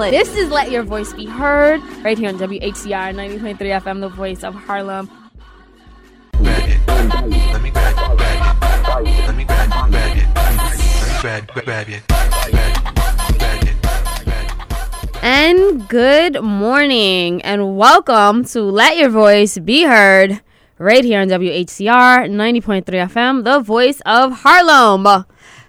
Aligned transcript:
This 0.00 0.36
is 0.36 0.48
Let 0.52 0.70
Your 0.70 0.84
Voice 0.84 1.12
Be 1.12 1.26
Heard 1.26 1.82
right 2.04 2.16
here 2.16 2.28
on 2.28 2.38
WHCR 2.38 3.12
90.3 3.16 3.58
FM, 3.58 3.98
the 4.00 4.08
voice 4.08 4.44
of 4.44 4.54
Harlem. 4.54 5.10
And 15.20 15.88
good 15.88 16.44
morning, 16.44 17.42
and 17.42 17.76
welcome 17.76 18.44
to 18.44 18.62
Let 18.62 18.96
Your 18.96 19.10
Voice 19.10 19.58
Be 19.58 19.82
Heard 19.82 20.40
right 20.78 21.02
here 21.02 21.20
on 21.20 21.26
WHCR 21.26 22.30
90.3 22.30 22.84
FM, 22.84 23.42
the 23.42 23.58
voice 23.58 24.00
of 24.06 24.30
Harlem. 24.30 25.24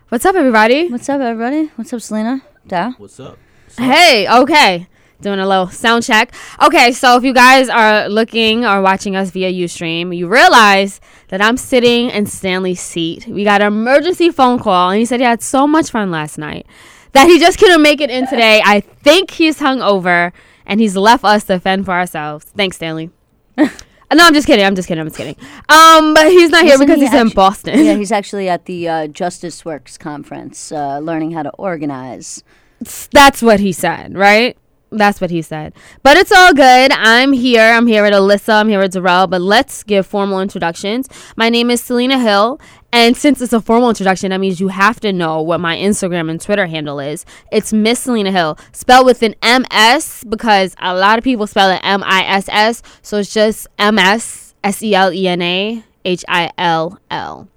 What's 0.09 0.23
up, 0.23 0.35
everybody? 0.35 0.87
What's 0.87 1.09
up, 1.09 1.19
everybody? 1.19 1.71
What's 1.77 1.91
up, 1.91 2.01
Selena? 2.01 2.43
Da? 2.67 2.91
What's 2.99 3.19
up? 3.19 3.39
Hey, 3.77 4.27
okay. 4.29 4.87
Doing 5.21 5.39
a 5.39 5.47
little 5.47 5.67
sound 5.67 6.03
check. 6.03 6.33
Okay, 6.61 6.93
so 6.93 7.17
if 7.17 7.23
you 7.23 7.33
guys 7.33 7.67
are 7.67 8.07
looking 8.07 8.65
or 8.65 8.81
watching 8.81 9.17
us 9.17 9.31
via 9.31 9.51
Ustream, 9.51 10.15
you 10.15 10.27
realize 10.27 11.01
that 11.27 11.41
I'm 11.41 11.57
sitting 11.57 12.09
in 12.09 12.25
Stanley's 12.25 12.79
seat. 12.79 13.27
We 13.27 13.43
got 13.43 13.61
an 13.61 13.67
emergency 13.67 14.29
phone 14.29 14.59
call, 14.59 14.91
and 14.91 14.99
he 14.99 15.05
said 15.05 15.19
he 15.19 15.25
had 15.25 15.41
so 15.41 15.67
much 15.67 15.91
fun 15.91 16.09
last 16.09 16.37
night 16.37 16.65
that 17.11 17.27
he 17.27 17.37
just 17.37 17.59
couldn't 17.59 17.81
make 17.81 17.99
it 17.99 18.09
in 18.09 18.27
today. 18.27 18.61
I 18.63 18.79
think 18.79 19.31
he's 19.31 19.59
hungover, 19.59 20.31
and 20.65 20.79
he's 20.79 20.95
left 20.95 21.25
us 21.25 21.43
to 21.45 21.59
fend 21.59 21.83
for 21.85 21.91
ourselves. 21.91 22.45
Thanks, 22.55 22.77
Stanley. 22.77 23.09
no, 23.57 23.67
I'm 24.11 24.33
just 24.33 24.47
kidding. 24.47 24.65
I'm 24.65 24.75
just 24.75 24.87
kidding. 24.87 25.01
I'm 25.01 25.07
just 25.07 25.17
kidding. 25.17 25.35
Um, 25.67 26.13
but 26.13 26.27
he's 26.27 26.49
not 26.49 26.63
here 26.63 26.75
Isn't 26.75 26.87
because 26.87 27.01
he 27.01 27.07
he's 27.07 27.13
in 27.13 27.29
Boston. 27.29 27.83
yeah, 27.83 27.95
he's 27.97 28.13
actually 28.13 28.47
at 28.47 28.65
the 28.65 28.87
uh, 28.87 29.07
Justice 29.07 29.65
Works 29.65 29.97
conference, 29.97 30.71
uh, 30.71 30.99
learning 30.99 31.31
how 31.31 31.43
to 31.43 31.49
organize. 31.51 32.41
That's 33.11 33.41
what 33.41 33.59
he 33.59 33.71
said, 33.71 34.15
right? 34.15 34.57
That's 34.91 35.21
what 35.21 35.29
he 35.29 35.41
said. 35.41 35.73
But 36.01 36.17
it's 36.17 36.31
all 36.31 36.53
good. 36.53 36.91
I'm 36.91 37.31
here. 37.31 37.73
I'm 37.73 37.85
here 37.85 38.01
with 38.01 38.13
Ilyssa. 38.13 38.53
I'm 38.61 38.69
here 38.69 38.79
with 38.79 38.93
Darrell. 38.93 39.27
But 39.27 39.41
let's 39.41 39.83
give 39.83 40.07
formal 40.07 40.41
introductions. 40.41 41.07
My 41.35 41.49
name 41.49 41.69
is 41.69 41.81
Selena 41.81 42.17
Hill. 42.17 42.59
And 42.91 43.15
since 43.15 43.39
it's 43.39 43.53
a 43.53 43.61
formal 43.61 43.89
introduction, 43.89 44.31
that 44.31 44.39
means 44.39 44.59
you 44.59 44.69
have 44.69 44.99
to 45.01 45.13
know 45.13 45.41
what 45.41 45.59
my 45.59 45.77
Instagram 45.77 46.31
and 46.31 46.41
Twitter 46.41 46.65
handle 46.65 46.99
is. 46.99 47.23
It's 47.51 47.71
Miss 47.71 47.99
Selena 47.99 48.31
Hill, 48.31 48.57
spelled 48.71 49.05
with 49.05 49.21
an 49.21 49.35
MS 49.43 50.23
because 50.27 50.75
a 50.79 50.95
lot 50.95 51.19
of 51.19 51.23
people 51.23 51.45
spell 51.45 51.69
it 51.69 51.81
M 51.83 52.03
I 52.03 52.23
S 52.23 52.49
S. 52.49 52.81
So 53.03 53.17
it's 53.17 53.31
just 53.31 53.67
M 53.77 53.99
S 53.99 54.55
S 54.63 54.81
E 54.81 54.95
L 54.95 55.13
E 55.13 55.27
N 55.27 55.41
A 55.41 55.83
H 56.03 56.25
I 56.27 56.49
L 56.57 56.99
L. 57.11 57.47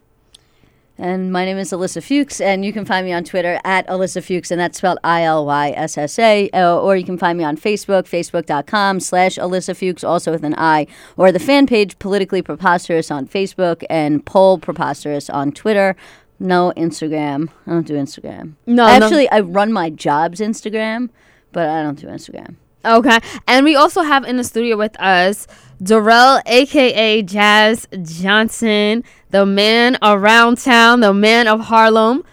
And 1.02 1.32
my 1.32 1.44
name 1.44 1.58
is 1.58 1.72
Ilyssa 1.72 2.00
Fuchs, 2.00 2.40
and 2.40 2.64
you 2.64 2.72
can 2.72 2.84
find 2.84 3.04
me 3.04 3.12
on 3.12 3.24
Twitter 3.24 3.58
at 3.64 3.84
Ilyssa 3.88 4.22
Fuchs, 4.22 4.52
and 4.52 4.60
that's 4.60 4.78
spelled 4.78 4.98
I 5.02 5.24
L 5.24 5.44
Y 5.44 5.72
S 5.72 5.98
S 5.98 6.16
A. 6.16 6.48
Uh, 6.50 6.78
or 6.78 6.96
you 6.96 7.04
can 7.04 7.18
find 7.18 7.36
me 7.36 7.42
on 7.42 7.56
Facebook, 7.56 8.04
facebook.com 8.04 9.00
slash 9.00 9.34
Ilyssa 9.34 9.74
Fuchs, 9.74 10.04
also 10.04 10.30
with 10.30 10.44
an 10.44 10.54
I, 10.56 10.86
or 11.16 11.32
the 11.32 11.40
fan 11.40 11.66
page 11.66 11.98
Politically 11.98 12.40
Preposterous 12.40 13.10
on 13.10 13.26
Facebook 13.26 13.82
and 13.90 14.24
Poll 14.24 14.58
Preposterous 14.58 15.28
on 15.28 15.50
Twitter. 15.50 15.96
No 16.38 16.72
Instagram. 16.76 17.48
I 17.66 17.70
don't 17.72 17.86
do 17.86 17.94
Instagram. 17.94 18.52
No, 18.66 18.86
no. 18.86 18.86
Actually, 18.86 19.28
I 19.30 19.40
run 19.40 19.72
my 19.72 19.90
job's 19.90 20.38
Instagram, 20.38 21.10
but 21.50 21.68
I 21.68 21.82
don't 21.82 21.98
do 21.98 22.06
Instagram. 22.06 22.54
Okay. 22.84 23.18
And 23.46 23.64
we 23.64 23.76
also 23.76 24.02
have 24.02 24.24
in 24.24 24.36
the 24.36 24.44
studio 24.44 24.76
with 24.76 24.98
us 25.00 25.46
Darrell, 25.82 26.40
aka 26.46 27.22
Jazz 27.22 27.86
Johnson, 28.02 29.04
the 29.30 29.46
man 29.46 29.98
around 30.02 30.58
town, 30.58 31.00
the 31.00 31.12
man 31.12 31.48
of 31.48 31.60
Harlem, 31.60 32.24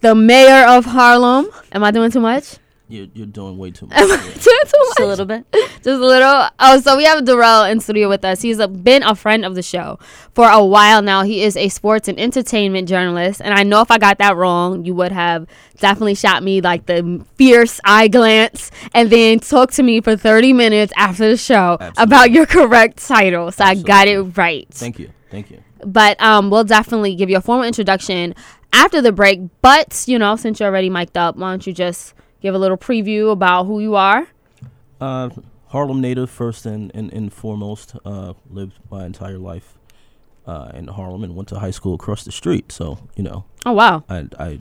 the 0.00 0.14
mayor 0.14 0.66
of 0.66 0.84
Harlem. 0.86 1.48
Am 1.72 1.84
I 1.84 1.90
doing 1.90 2.10
too 2.10 2.20
much? 2.20 2.56
You're, 2.90 3.06
you're 3.14 3.26
doing 3.26 3.56
way 3.56 3.70
too 3.70 3.86
much. 3.90 3.96
Am 3.98 4.10
I 4.10 4.14
Yeah. 4.24 4.34
Just 4.34 4.98
a 5.00 5.06
little 5.06 5.24
bit. 5.26 5.46
Just 5.52 5.86
a 5.86 5.96
little. 5.96 6.48
Oh, 6.58 6.80
so 6.80 6.96
we 6.96 7.04
have 7.04 7.24
Darrell 7.24 7.64
in 7.64 7.80
studio 7.80 8.08
with 8.08 8.24
us. 8.24 8.42
He's 8.42 8.58
a, 8.58 8.68
been 8.68 9.02
a 9.02 9.14
friend 9.14 9.44
of 9.44 9.54
the 9.54 9.62
show 9.62 9.98
for 10.34 10.48
a 10.48 10.64
while 10.64 11.00
now. 11.00 11.22
He 11.22 11.42
is 11.42 11.56
a 11.56 11.68
sports 11.68 12.08
and 12.08 12.18
entertainment 12.18 12.88
journalist, 12.88 13.40
and 13.42 13.54
I 13.54 13.62
know 13.62 13.80
if 13.80 13.90
I 13.90 13.98
got 13.98 14.18
that 14.18 14.36
wrong, 14.36 14.84
you 14.84 14.94
would 14.94 15.12
have 15.12 15.46
definitely 15.78 16.14
shot 16.16 16.42
me 16.42 16.60
like 16.60 16.86
the 16.86 17.24
fierce 17.36 17.80
eye 17.84 18.08
glance, 18.08 18.70
and 18.94 19.08
then 19.10 19.38
talk 19.38 19.70
to 19.72 19.82
me 19.82 20.00
for 20.00 20.16
thirty 20.16 20.52
minutes 20.52 20.92
after 20.96 21.28
the 21.30 21.36
show 21.36 21.78
Absolutely. 21.80 22.02
about 22.02 22.30
your 22.32 22.46
correct 22.46 23.06
title. 23.06 23.52
So 23.52 23.64
I 23.64 23.74
got 23.76 24.08
it 24.08 24.20
right. 24.36 24.66
Thank 24.70 24.98
you. 24.98 25.10
Thank 25.30 25.50
you. 25.50 25.62
But 25.84 26.20
um, 26.20 26.50
we'll 26.50 26.64
definitely 26.64 27.14
give 27.14 27.30
you 27.30 27.38
a 27.38 27.40
formal 27.40 27.64
introduction 27.64 28.34
after 28.72 29.00
the 29.00 29.12
break. 29.12 29.40
But 29.62 30.04
you 30.06 30.18
know, 30.18 30.36
since 30.36 30.60
you're 30.60 30.68
already 30.68 30.90
mic'd 30.90 31.16
up, 31.16 31.36
why 31.36 31.50
don't 31.50 31.66
you 31.66 31.72
just 31.72 32.14
give 32.40 32.54
a 32.54 32.58
little 32.58 32.76
preview 32.76 33.30
about 33.30 33.64
who 33.64 33.80
you 33.80 33.94
are? 33.96 34.26
Uh, 35.00 35.30
Harlem 35.68 36.00
native, 36.00 36.30
first 36.30 36.66
and, 36.66 36.90
and, 36.94 37.12
and 37.12 37.32
foremost. 37.32 37.94
Uh, 38.04 38.34
lived 38.50 38.74
my 38.90 39.06
entire 39.06 39.38
life 39.38 39.78
uh, 40.46 40.72
in 40.74 40.88
Harlem 40.88 41.22
and 41.24 41.36
went 41.36 41.48
to 41.48 41.58
high 41.58 41.70
school 41.70 41.94
across 41.94 42.24
the 42.24 42.32
street. 42.32 42.72
So, 42.72 42.98
you 43.16 43.22
know, 43.22 43.44
Oh 43.64 43.72
wow. 43.72 44.04
I, 44.08 44.26
I 44.38 44.60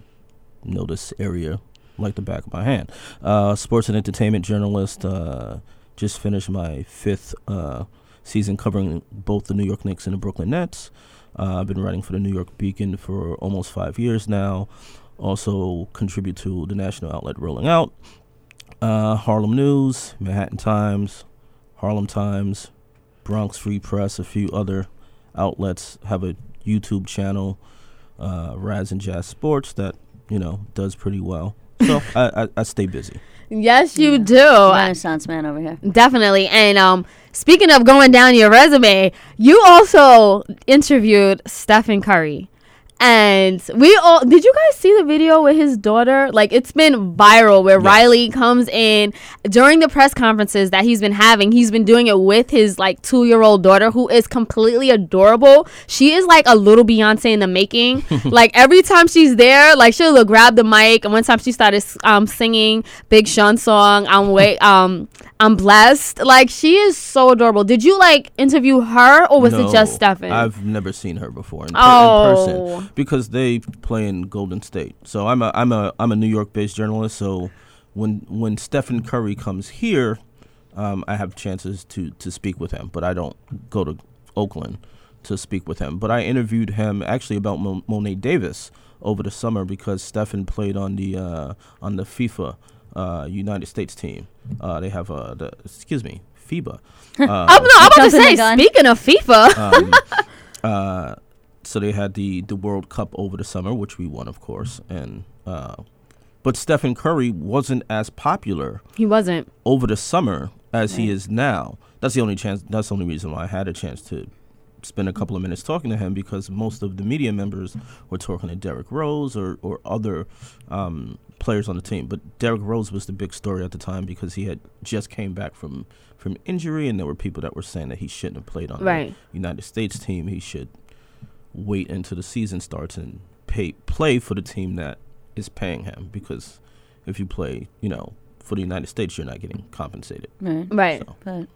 know 0.64 0.86
this 0.86 1.14
area 1.20 1.60
like 1.98 2.16
the 2.16 2.22
back 2.22 2.46
of 2.46 2.54
my 2.54 2.64
hand. 2.64 2.92
Uh, 3.22 3.56
sports 3.56 3.90
and 3.90 3.98
entertainment 3.98 4.46
journalist. 4.46 5.04
Uh, 5.04 5.58
just 5.96 6.20
finished 6.20 6.50
my 6.50 6.84
fifth 6.84 7.36
uh, 7.48 7.84
season 8.24 8.56
covering 8.56 9.02
both 9.12 9.46
the 9.48 9.54
New 9.54 9.66
York 9.66 9.84
Knicks 9.84 10.06
and 10.08 10.14
the 10.14 10.18
Brooklyn 10.18 10.50
Nets. 10.50 10.92
Uh, 11.38 11.60
I've 11.60 11.68
been 11.68 11.82
writing 11.82 12.02
for 12.02 12.14
the 12.14 12.20
New 12.20 12.32
York 12.34 12.58
Beacon 12.58 12.96
for 12.96 13.36
almost 13.36 13.72
five 13.72 14.00
years 14.00 14.28
now. 14.28 14.70
Also 15.20 15.86
contribute 15.94 16.36
to 16.38 16.66
the 16.66 16.76
national 16.76 17.14
outlet 17.14 17.38
Rolling 17.40 17.68
Out, 17.68 17.94
uh, 18.82 19.16
Harlem 19.16 19.54
News, 19.56 20.16
Manhattan 20.20 20.58
Times, 20.58 21.26
Harlem 21.76 22.08
Times, 22.08 22.72
Bronx 23.24 23.58
Free 23.58 23.80
Press, 23.80 24.18
a 24.20 24.24
few 24.24 24.48
other 24.50 24.88
outlets 25.36 25.98
have 26.06 26.24
a 26.24 26.36
YouTube 26.66 27.06
channel, 27.06 27.60
uh, 28.18 28.54
Raz 28.58 28.92
and 28.92 29.00
Jazz 29.02 29.26
Sports 29.26 29.74
that 29.74 29.96
you 30.30 30.40
know 30.40 30.66
does 30.74 30.96
pretty 30.96 31.20
well. 31.20 31.56
So 31.86 32.02
I, 32.16 32.44
I, 32.44 32.48
I 32.58 32.64
stay 32.64 32.86
busy. 32.86 33.20
Yes, 33.50 33.98
you 33.98 34.12
Yeah. 34.14 34.18
do. 34.20 34.72
Renaissance 34.72 35.28
man 35.28 35.46
over 35.46 35.60
here. 35.60 35.78
Definitely. 35.92 36.48
And 36.48 36.78
um, 36.78 37.06
speaking 37.32 37.72
of 37.72 37.84
going 37.84 38.12
down 38.12 38.36
your 38.36 38.50
resume, 38.52 39.12
you 39.38 39.60
also 39.66 40.44
interviewed 40.68 41.42
Stephen 41.48 42.02
Curry. 42.02 42.48
And 43.02 43.64
we 43.76 43.96
all 44.04 44.26
did 44.26 44.44
you 44.44 44.54
guys 44.54 44.78
see 44.78 44.94
the 44.98 45.06
video 45.06 45.42
with 45.42 45.56
his 45.56 45.78
daughter? 45.78 46.30
Like 46.34 46.52
it's 46.52 46.74
been 46.74 47.16
viral 47.16 47.64
where 47.64 47.78
Yes. 47.80 47.86
Riley 47.86 48.30
comes 48.30 48.68
in 48.68 49.14
during 49.44 49.80
the 49.80 49.88
press 49.88 50.14
conferences 50.14 50.72
that 50.72 50.84
he's 50.84 51.00
been 51.00 51.14
having. 51.14 51.54
He's 51.54 51.72
been 51.72 51.86
doing 51.86 52.08
it 52.08 52.20
with 52.20 52.50
his 52.50 52.78
like 52.78 53.02
two 53.02 53.24
year 53.24 53.42
old 53.42 53.64
daughter 53.64 53.90
who 53.90 54.10
is 54.10 54.28
completely 54.28 54.90
adorable. 54.90 55.66
She 55.88 56.12
is 56.12 56.26
like 56.26 56.44
a 56.46 56.56
little 56.58 56.84
Beyonce 56.84 57.32
in 57.32 57.40
the 57.40 57.48
making. 57.48 58.04
like 58.26 58.52
every 58.54 58.82
time 58.82 59.08
she's 59.08 59.38
there, 59.38 59.78
like 59.78 59.94
she'll 59.94 60.26
grab 60.26 60.58
the 60.58 60.66
mic. 60.66 61.06
And 61.06 61.14
one 61.14 61.24
time 61.24 61.40
she 61.40 61.54
started 61.54 61.86
um 62.04 62.28
singing 62.28 62.84
Big 63.08 63.30
Sean 63.30 63.56
song. 63.56 64.08
I'm 64.08 64.32
wait 64.32 64.58
um 64.62 65.08
I'm 65.42 65.56
blessed. 65.56 66.20
Like 66.20 66.50
she 66.50 66.76
is 66.76 66.98
so 66.98 67.30
adorable. 67.30 67.64
Did 67.64 67.82
you 67.84 67.98
like 67.98 68.32
interview 68.38 68.82
her 68.82 69.26
or 69.28 69.40
was 69.40 69.54
it 69.54 69.72
just 69.72 70.02
No, 70.02 70.08
Stephen? 70.14 70.32
I've 70.34 70.66
never 70.66 70.92
seen 70.92 71.16
her 71.18 71.32
before 71.32 71.66
in, 71.66 71.72
Oh. 71.76 72.30
in 72.30 72.36
person 72.76 72.90
because 72.94 73.30
they 73.30 73.60
play 73.60 74.06
in 74.08 74.24
Golden 74.24 74.62
State. 74.62 74.96
So 75.06 75.28
I'm 75.28 75.42
a 75.42 75.52
I'm 75.56 75.72
a 75.72 75.94
I'm 75.98 76.12
a 76.12 76.16
New 76.18 76.28
York 76.28 76.52
based 76.52 76.76
journalist. 76.76 77.18
So 77.18 77.52
when 77.94 78.26
when 78.28 78.58
Stephen 78.58 79.02
Curry 79.02 79.34
comes 79.34 79.70
here, 79.70 80.20
um, 80.76 81.06
I 81.08 81.16
have 81.16 81.36
chances 81.36 81.86
to 81.86 82.10
to 82.12 82.32
speak 82.32 82.60
with 82.60 82.72
him, 82.72 82.90
but 82.92 83.06
I 83.06 83.14
don't 83.14 83.38
go 83.70 83.86
to 83.86 83.98
Oakland 84.36 84.78
to 85.24 85.38
speak 85.38 85.70
with 85.70 85.80
him. 85.80 86.00
But 86.00 86.12
I 86.12 86.22
interviewed 86.22 86.72
him 86.72 87.02
actually 87.02 87.38
about 87.38 87.60
Mo- 87.62 87.84
Mo'ne 87.88 88.20
Davis 88.20 88.72
over 89.02 89.24
the 89.24 89.32
summer 89.32 89.64
because 89.64 90.02
Stephen 90.04 90.46
played 90.46 90.76
on 90.76 90.98
the 90.98 91.16
uh, 91.16 91.54
on 91.82 91.96
the 91.96 92.04
FIFA 92.04 92.58
uh, 92.96 93.28
United 93.30 93.66
States 93.68 93.96
team. 93.96 94.28
Uh, 94.60 94.80
they 94.80 94.90
have 94.90 95.10
uh, 95.12 95.34
the 95.36 95.52
excuse 95.66 96.04
me 96.04 96.22
FIBA. 96.48 96.80
Uh, 97.20 97.46
I'm, 97.50 97.62
no, 97.64 97.70
I'm 97.76 97.88
about 97.92 98.04
to 98.06 98.12
say, 98.12 98.36
speaking 98.38 98.86
of 98.86 98.98
FIFA, 98.98 99.58
um, 99.58 99.94
uh, 100.64 101.16
so 101.64 101.78
they 101.78 101.92
had 101.92 102.14
the 102.14 102.40
the 102.42 102.56
World 102.56 102.88
Cup 102.88 103.10
over 103.16 103.36
the 103.36 103.44
summer, 103.44 103.74
which 103.74 103.98
we 103.98 104.08
won, 104.08 104.30
of 104.30 104.40
course, 104.40 104.80
and 104.88 105.26
uh, 105.46 105.76
but 106.44 106.56
Stephen 106.56 106.96
Curry 106.96 107.30
wasn't 107.30 107.84
as 107.90 108.10
popular 108.10 108.82
he 108.96 109.06
wasn't. 109.06 109.52
over 109.66 109.86
the 109.86 109.98
summer 109.98 110.50
as 110.72 110.96
he 110.96 111.10
is 111.10 111.28
now. 111.30 111.78
That's 112.00 112.14
the 112.14 112.22
only 112.22 112.36
chance. 112.38 112.64
That's 112.70 112.88
the 112.88 112.94
only 112.96 113.06
reason 113.06 113.32
why 113.32 113.44
I 113.44 113.48
had 113.48 113.68
a 113.68 113.74
chance 113.74 114.02
to 114.04 114.30
spend 114.84 115.10
a 115.10 115.14
couple 115.14 115.36
of 115.36 115.42
minutes 115.42 115.64
talking 115.64 115.90
to 115.92 115.98
him 115.98 116.14
because 116.14 116.50
most 116.50 116.82
of 116.84 116.98
the 116.98 117.04
media 117.04 117.32
members 117.34 117.76
were 118.10 118.18
talking 118.18 118.50
to 118.50 118.56
Derrick 118.56 118.92
Rose 118.92 119.36
or 119.36 119.58
or 119.62 119.80
other 119.86 120.28
um, 120.70 121.18
players 121.40 121.68
on 121.70 121.76
the 121.76 121.82
team. 121.82 122.08
But 122.08 122.40
Derrick 122.40 122.62
Rose 122.64 122.92
was 122.92 123.06
the 123.06 123.14
big 123.14 123.34
story 123.34 123.64
at 123.64 123.72
the 123.72 123.78
time 123.78 124.06
because 124.06 124.34
he 124.36 124.46
had 124.46 124.60
just 124.84 125.10
came 125.10 125.34
back 125.34 125.56
from 125.56 125.86
from 126.18 126.36
injury, 126.46 126.88
and 126.90 127.00
there 127.00 127.06
were 127.06 127.16
people 127.16 127.42
that 127.42 127.56
were 127.56 127.62
saying 127.62 127.90
that 127.90 128.00
he 128.00 128.08
shouldn't 128.08 128.36
have 128.38 128.46
played 128.46 128.72
on 128.72 128.84
Right. 128.84 129.14
the 129.32 129.38
United 129.38 129.62
States 129.64 129.98
team. 130.00 130.28
He 130.28 130.40
should 130.40 130.68
wait 131.54 131.90
until 131.90 132.16
the 132.16 132.24
season 132.24 132.60
starts 132.60 132.98
and 132.98 133.20
pay 133.48 133.72
play 133.86 134.20
for 134.20 134.36
the 134.36 134.42
team 134.42 134.76
that 134.76 134.98
is 135.36 135.50
paying 135.50 135.84
him 135.86 136.10
because 136.12 136.60
if 137.06 137.20
you 137.20 137.26
play, 137.26 137.68
you 137.82 137.90
know, 137.90 138.14
for 138.40 138.56
the 138.56 138.62
United 138.62 138.88
States, 138.88 139.18
you're 139.18 139.26
not 139.26 139.40
getting 139.40 139.64
compensated. 139.72 140.30
Right. 140.42 140.68
Right. 140.70 141.04
But 141.24 141.48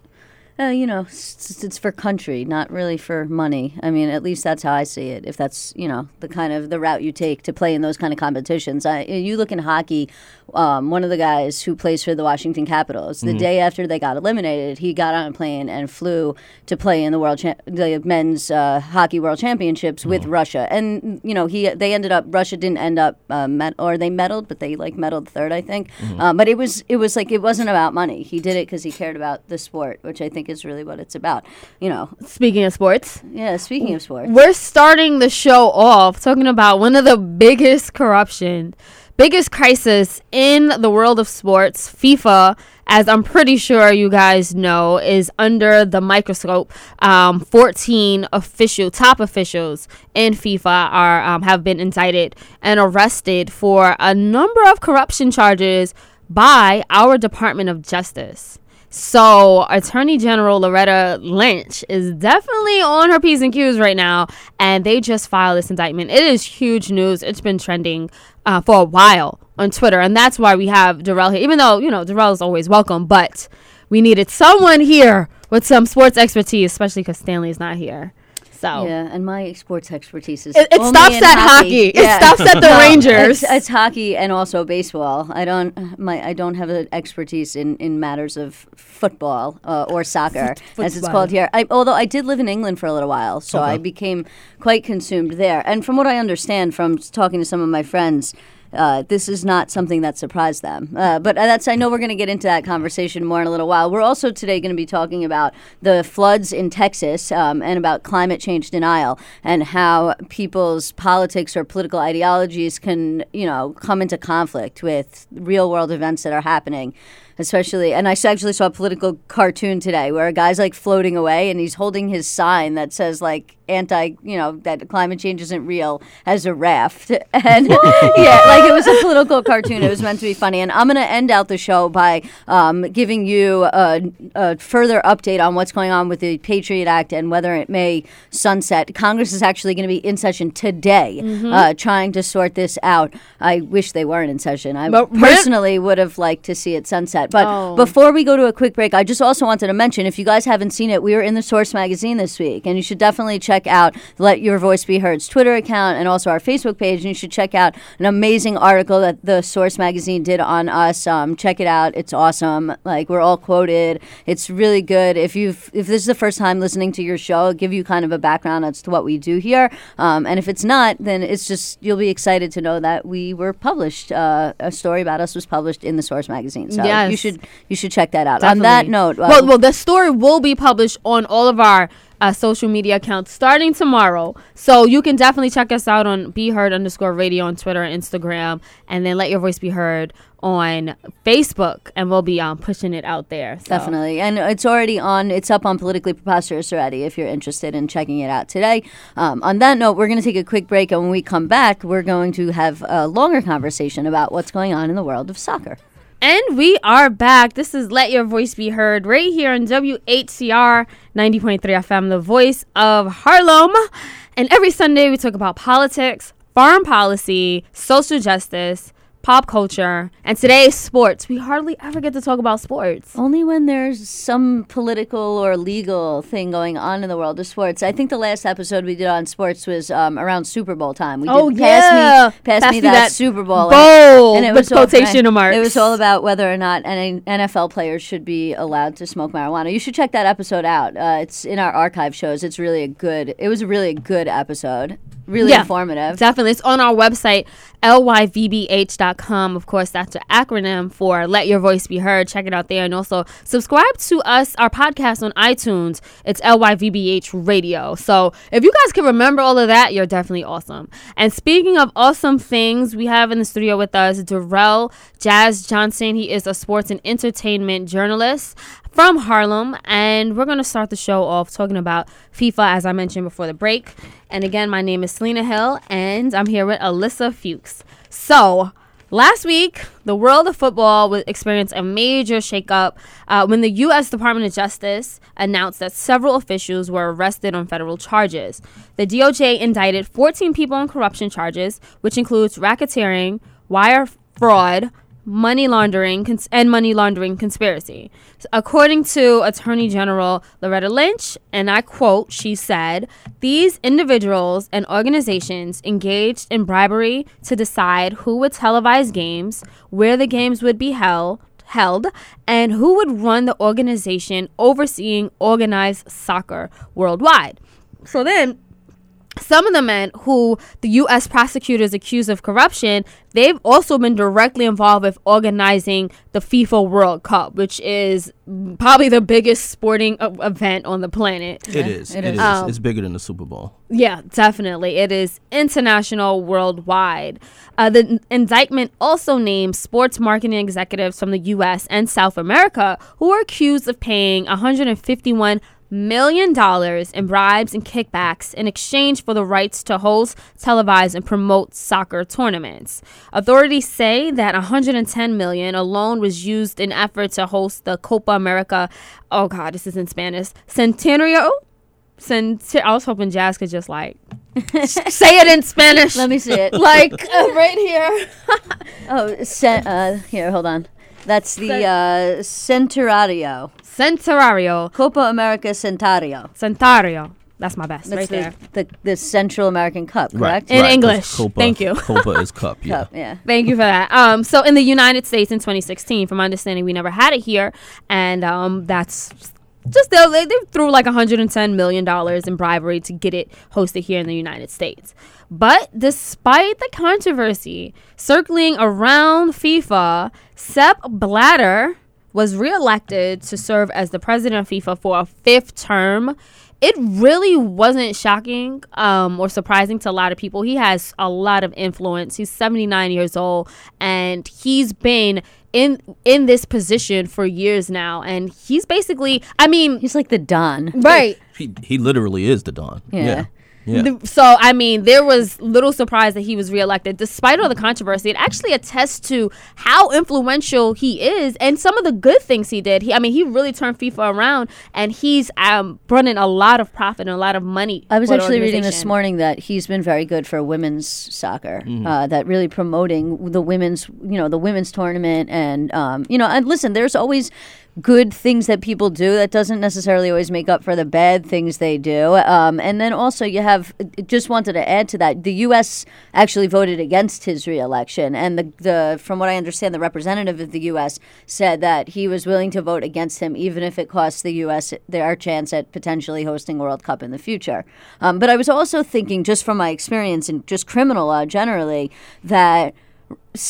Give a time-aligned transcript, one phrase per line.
[0.58, 3.74] uh, you know, it's, it's for country, not really for money.
[3.82, 5.26] I mean, at least that's how I see it.
[5.26, 7.96] If that's you know the kind of the route you take to play in those
[7.96, 10.08] kind of competitions, I, you look in hockey.
[10.52, 13.98] Um, one of the guys who plays for the Washington Capitals, the day after they
[13.98, 16.36] got eliminated, he got on a plane and flew
[16.66, 20.68] to play in the world cha- the men's uh, hockey world championships with Russia.
[20.70, 24.10] And you know, he they ended up Russia didn't end up uh, met, or they
[24.10, 25.88] medaled, but they like medaled third, I think.
[26.20, 28.22] Um, but it was it was like it wasn't about money.
[28.22, 31.00] He did it because he cared about the sport, which I think is really what
[31.00, 31.44] it's about.
[31.80, 33.56] You know, Speaking of sports, yeah.
[33.56, 38.74] Speaking of sports, we're starting the show off talking about one of the biggest corruption,
[39.16, 41.92] biggest crisis in the world of sports.
[41.92, 46.72] FIFA, as I'm pretty sure you guys know, is under the microscope.
[47.00, 53.96] Um, 14 official top officials in FIFA are um, have been indicted and arrested for
[53.98, 55.94] a number of corruption charges
[56.28, 58.58] by our Department of Justice.
[58.96, 64.28] So, Attorney General Loretta Lynch is definitely on her P's and Q's right now,
[64.60, 66.12] and they just filed this indictment.
[66.12, 67.20] It is huge news.
[67.20, 68.08] It's been trending
[68.46, 71.42] uh, for a while on Twitter, and that's why we have Darrell here.
[71.42, 73.48] Even though, you know, Darrell is always welcome, but
[73.90, 78.14] we needed someone here with some sports expertise, especially because Stanley is not here.
[78.64, 79.08] So, yeah.
[79.12, 81.92] And my sports expertise is it, it only stops in at hockey.
[81.94, 82.16] Yeah.
[82.16, 83.42] It stops at the No, Rangers.
[83.42, 85.28] It's, it's hockey and also baseball.
[85.30, 90.02] I don't my I don't have an expertise in, in matters of football uh, or
[90.02, 91.50] soccer as it's called here.
[91.52, 94.24] I, although I did live in England for a little while, so I became
[94.60, 95.62] quite consumed there.
[95.66, 98.34] And from what I understand from talking to some of my friends.
[98.74, 101.68] Uh, this is not something that surprised them, uh, but that's.
[101.68, 103.90] I know we're going to get into that conversation more in a little while.
[103.90, 108.02] We're also today going to be talking about the floods in Texas um, and about
[108.02, 114.18] climate change denial and how people's politics or political ideologies can, you know, come into
[114.18, 116.94] conflict with real world events that are happening.
[117.36, 121.50] Especially, and I actually saw a political cartoon today where a guy's like floating away
[121.50, 125.64] and he's holding his sign that says like anti, you know, that climate change isn't
[125.66, 127.10] real as a raft.
[127.32, 129.82] And yeah, like it was a political cartoon.
[129.82, 130.60] It was meant to be funny.
[130.60, 134.00] And I'm going to end out the show by um, giving you a,
[134.34, 138.04] a further update on what's going on with the Patriot Act and whether it may
[138.30, 138.94] sunset.
[138.94, 143.12] Congress is actually going to be in session today uh, trying to sort this out.
[143.40, 144.76] I wish they weren't in session.
[144.76, 147.30] I But personally would have liked to see it sunset.
[147.30, 147.76] But Oh.
[147.76, 150.24] before we go to a quick break, I just also wanted to mention if you
[150.24, 152.98] guys haven't seen it, we were in the Source magazine this week, and you should
[152.98, 157.00] definitely check out Let Your Voice Be Heard's Twitter account and also our Facebook page.
[157.00, 161.06] And you should check out an amazing article that the Source magazine did on us.
[161.06, 162.74] Um, check it out; it's awesome.
[162.84, 164.00] Like we're all quoted.
[164.26, 165.16] It's really good.
[165.16, 167.84] If you've if this is the first time listening to your show, it'll give you
[167.84, 169.70] kind of a background as to what we do here.
[169.98, 173.34] Um, and if it's not, then it's just you'll be excited to know that we
[173.34, 174.12] were published.
[174.12, 176.70] Uh, a story about us was published in the Source magazine.
[176.70, 178.42] So you should you should check that out.
[178.42, 181.88] On that note, uh, well, well, the story will be published on all of our
[182.20, 184.34] uh, social media accounts starting tomorrow.
[184.54, 188.02] So you can definitely check us out on Be Heard underscore radio on Twitter and
[188.02, 190.12] Instagram, and then let your voice be heard
[190.44, 190.94] on
[191.24, 193.58] Facebook, and we'll be um, pushing it out there.
[193.60, 193.66] So.
[193.66, 194.20] Definitely.
[194.20, 198.18] And it's already on, it's up on Politically Preposterous already if you're interested in checking
[198.18, 198.82] it out today.
[199.16, 200.92] Um, on that note, we're going to take a quick break.
[200.92, 204.74] And when we come back, we're going to have a longer conversation about what's going
[204.74, 205.78] on in the world of soccer.
[206.26, 207.52] And we are back.
[207.52, 212.64] This is Let Your Voice Be Heard right here on WHCR 90.3 FM, the voice
[212.74, 213.72] of Harlem.
[214.34, 218.93] And every Sunday we talk about politics, foreign policy, social justice,
[219.24, 221.28] pop culture, and today sports.
[221.30, 223.16] We hardly ever get to talk about sports.
[223.16, 227.82] Only when there's some political or legal thing going on in the world of sports.
[227.82, 231.22] I think the last episode we did on sports was um, around Super Bowl time.
[231.22, 232.30] We did Oh, pass yeah.
[232.32, 233.70] me, pass, me, that, Super Bowl.
[233.70, 235.56] bowl and it with was all- marks.
[235.56, 239.32] It was all about whether or not any NFL players should be allowed to smoke
[239.32, 239.72] marijuana.
[239.72, 240.96] You should check that episode out.
[240.98, 242.44] Uh, it's in our archive shows.
[242.44, 243.34] It's really a good.
[243.38, 244.98] It was a really good episode.
[245.26, 245.60] Really Yeah.
[245.62, 246.18] informative.
[246.18, 246.50] Definitely.
[246.50, 247.46] It's on our website,
[247.82, 249.56] lyvbh.com.
[249.56, 252.28] Of course, that's an acronym for Let Your Voice Be Heard.
[252.28, 252.84] Check it out there.
[252.84, 256.00] And also subscribe to us, our podcast on iTunes.
[256.24, 257.94] It's LYVBH Radio.
[257.94, 260.88] So if you guys can remember all of that, you're definitely awesome.
[261.16, 266.16] And speaking of awesome things, we have in the studio with us Darrell Jazz Johnson.
[266.16, 268.58] He is a sports and entertainment journalist
[268.94, 272.92] from Harlem, and we're going to start the show off talking about FIFA, as I
[272.92, 273.92] mentioned before the break.
[274.30, 277.73] And again, my name is Selena Hill, and I'm here with Ilyssa Fuchs.
[278.16, 278.70] So,
[279.10, 284.08] last week, the world of football would experience a major shakeup uh, when the U.S.
[284.08, 288.62] Department of Justice announced that several officials were arrested on federal charges.
[288.96, 294.06] The DOJ indicted 14 people on corruption charges, which includes racketeering, wire
[294.38, 294.90] fraud,
[295.24, 298.10] money laundering cons- and money laundering conspiracy.
[298.38, 303.08] So according to Attorney General Loretta Lynch, and I quote, she said,
[303.40, 310.26] "These individuals and organizations engaged in bribery to decide who would televise games, where the
[310.26, 312.06] games would be held." Held
[312.46, 317.58] and who would run the organization overseeing organized soccer worldwide.
[318.04, 318.58] So then
[319.38, 321.26] some of the men who the U.S.
[321.26, 327.54] prosecutors accuse of corruption, they've also been directly involved with organizing the FIFA World Cup,
[327.54, 328.32] which is
[328.78, 331.66] probably the biggest sporting event on the planet.
[331.68, 332.14] It is.
[332.14, 332.32] it It is.
[332.34, 332.40] is.
[332.40, 333.74] Um, it's bigger than the Super Bowl.
[333.88, 334.96] Yeah, definitely.
[334.96, 337.40] It is international, worldwide.
[337.78, 341.86] Uh, the n- indictment also names sports marketing executives from the U.S.
[341.90, 345.60] and South America who are accused of paying 151
[345.94, 351.24] million dollars in bribes and kickbacks in exchange for the rights to host, televise, and
[351.24, 353.00] promote soccer tournaments.
[353.32, 358.88] Authorities say that 110 million alone was used in effort to host the Copa America.
[359.30, 360.48] Oh God, this is in Spanish.
[360.68, 361.50] Centenario.
[362.16, 364.16] Cent- I was hoping Jazz could just like
[364.84, 366.16] say it in Spanish.
[366.16, 366.72] Let me see it.
[366.72, 368.28] like uh, right here.
[369.06, 370.86] Oh, uh, here, hold on.
[371.26, 373.70] That's the uh, Centenario.
[373.82, 374.92] Centenario.
[374.92, 376.50] Copa America Centario.
[376.54, 377.34] Centario.
[377.58, 378.84] That's my best That's right the, there.
[378.84, 380.70] the the Central American Cup, correct?
[380.70, 381.34] In 'cause English.
[381.34, 381.94] Copa, Thank you.
[381.94, 382.78] Copa is cup.
[382.84, 382.98] Yeah.
[383.04, 383.36] Cup, yeah.
[383.46, 384.10] Thank you for that.
[384.12, 387.44] Um, so in the United States in 2016, from my understanding, we never had it
[387.44, 387.72] here,
[388.10, 389.30] and um, that's
[389.88, 394.20] just they, they threw like 110 million dollars in bribery to get it hosted here
[394.20, 395.14] in the United States.
[395.50, 401.96] But despite the controversy circling around FIFA, Sepp Blatter
[402.32, 406.36] was reelected to serve as the president of FIFA for a fifth term.
[406.80, 410.62] It really wasn't shocking um, or surprising to a lot of people.
[410.62, 412.36] He has a lot of influence.
[412.36, 415.42] He's 79 years old, and he's been
[415.74, 418.22] in in this position for years now.
[418.22, 420.92] And he's basically, I mean, He's like the Don.
[421.02, 421.36] right.
[421.58, 423.02] He he literally is the Don.
[423.10, 423.24] Yeah.
[423.24, 423.44] Yeah.
[423.86, 424.02] Yeah.
[424.02, 427.74] The- So I mean, there was little surprise that he was reelected, despite all the
[427.74, 428.30] controversy.
[428.30, 432.80] It actually attests to how influential he is and some of the good things he
[432.80, 433.02] did.
[433.02, 436.80] He, I mean, he really turned FIFA around, and he's um, brought in a lot
[436.80, 438.06] of profit and a lot of money.
[438.10, 441.82] I was actually reading this morning that he's been very good for women's soccer.
[442.06, 446.46] Uh, that really promoting the women's, you know, the women's tournament, and um, you know,
[446.46, 447.50] and listen, there's always
[448.00, 451.78] good things that people do that doesn't necessarily always make up for the bad things
[451.78, 452.34] they do.
[452.34, 453.94] Um, and then also you have
[454.26, 456.04] just wanted to add to that the U.S.
[456.32, 460.72] actually voted against his reelection, and the the from what I understand, the representative of
[460.72, 461.18] the U.S.
[461.46, 464.92] said that he was willing to vote against him even if it costs the U.S.
[465.08, 467.84] their chance at potentially hosting World Cup in the future.
[468.20, 472.10] Um, but I was also thinking, just from my experience in just criminal law generally,
[472.42, 472.94] that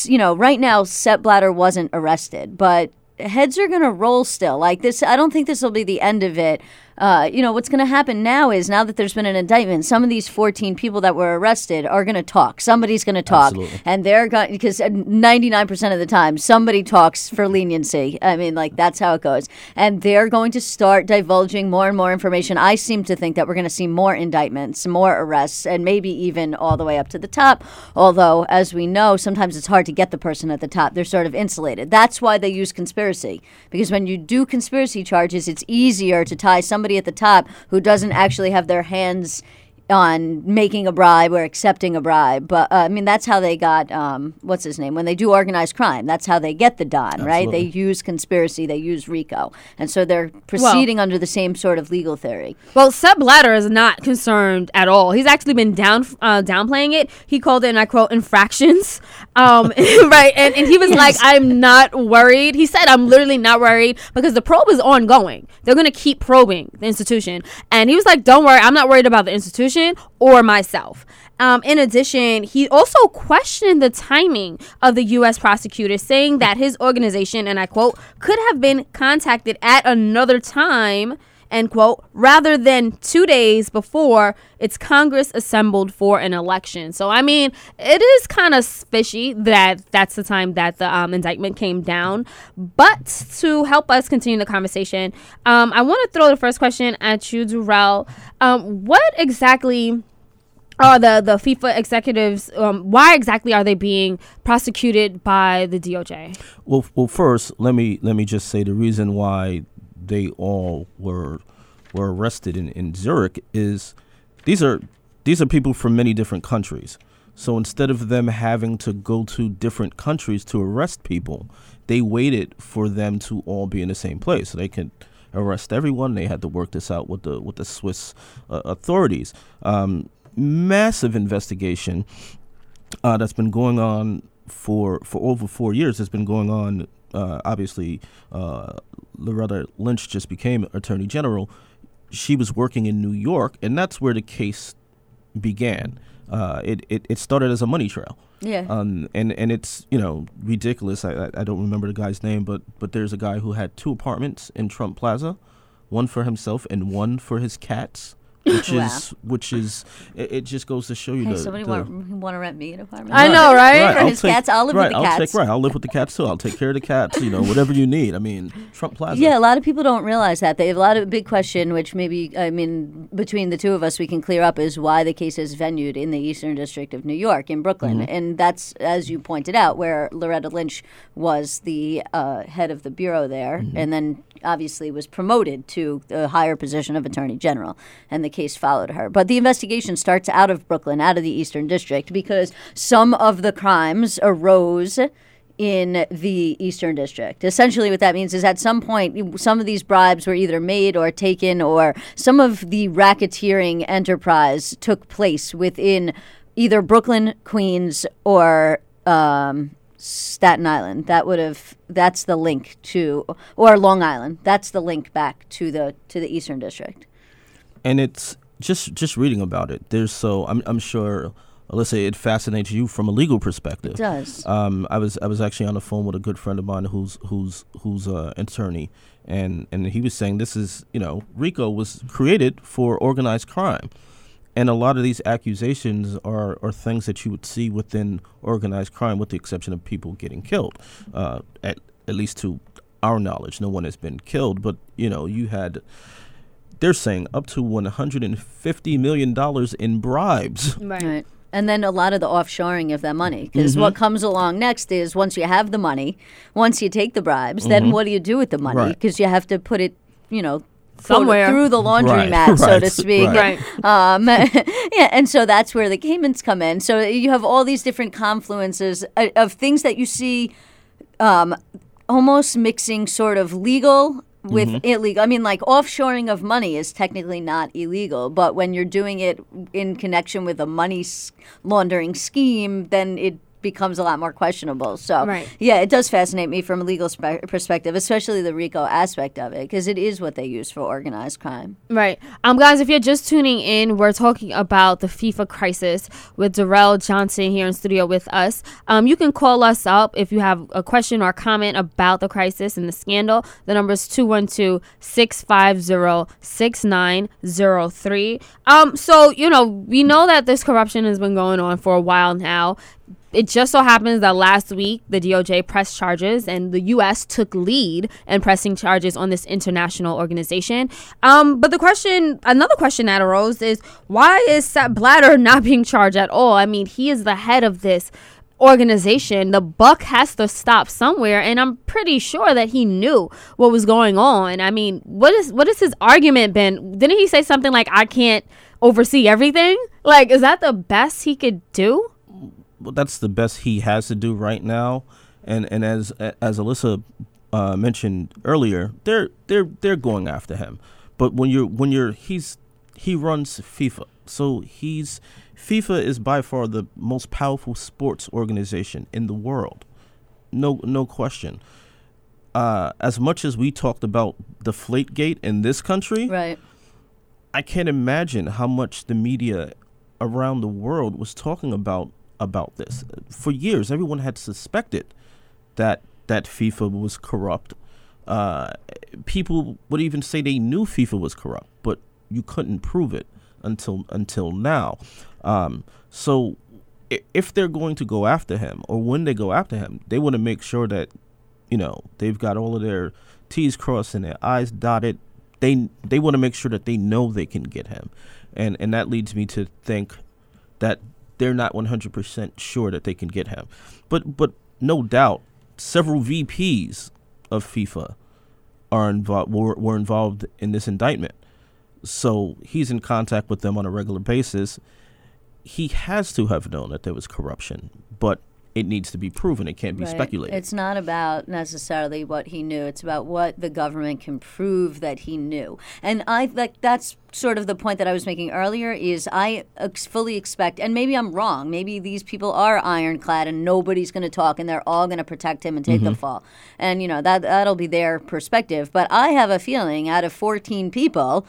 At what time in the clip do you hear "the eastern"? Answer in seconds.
176.10-176.54, 191.22-191.66, 196.10-196.96, 216.20-216.58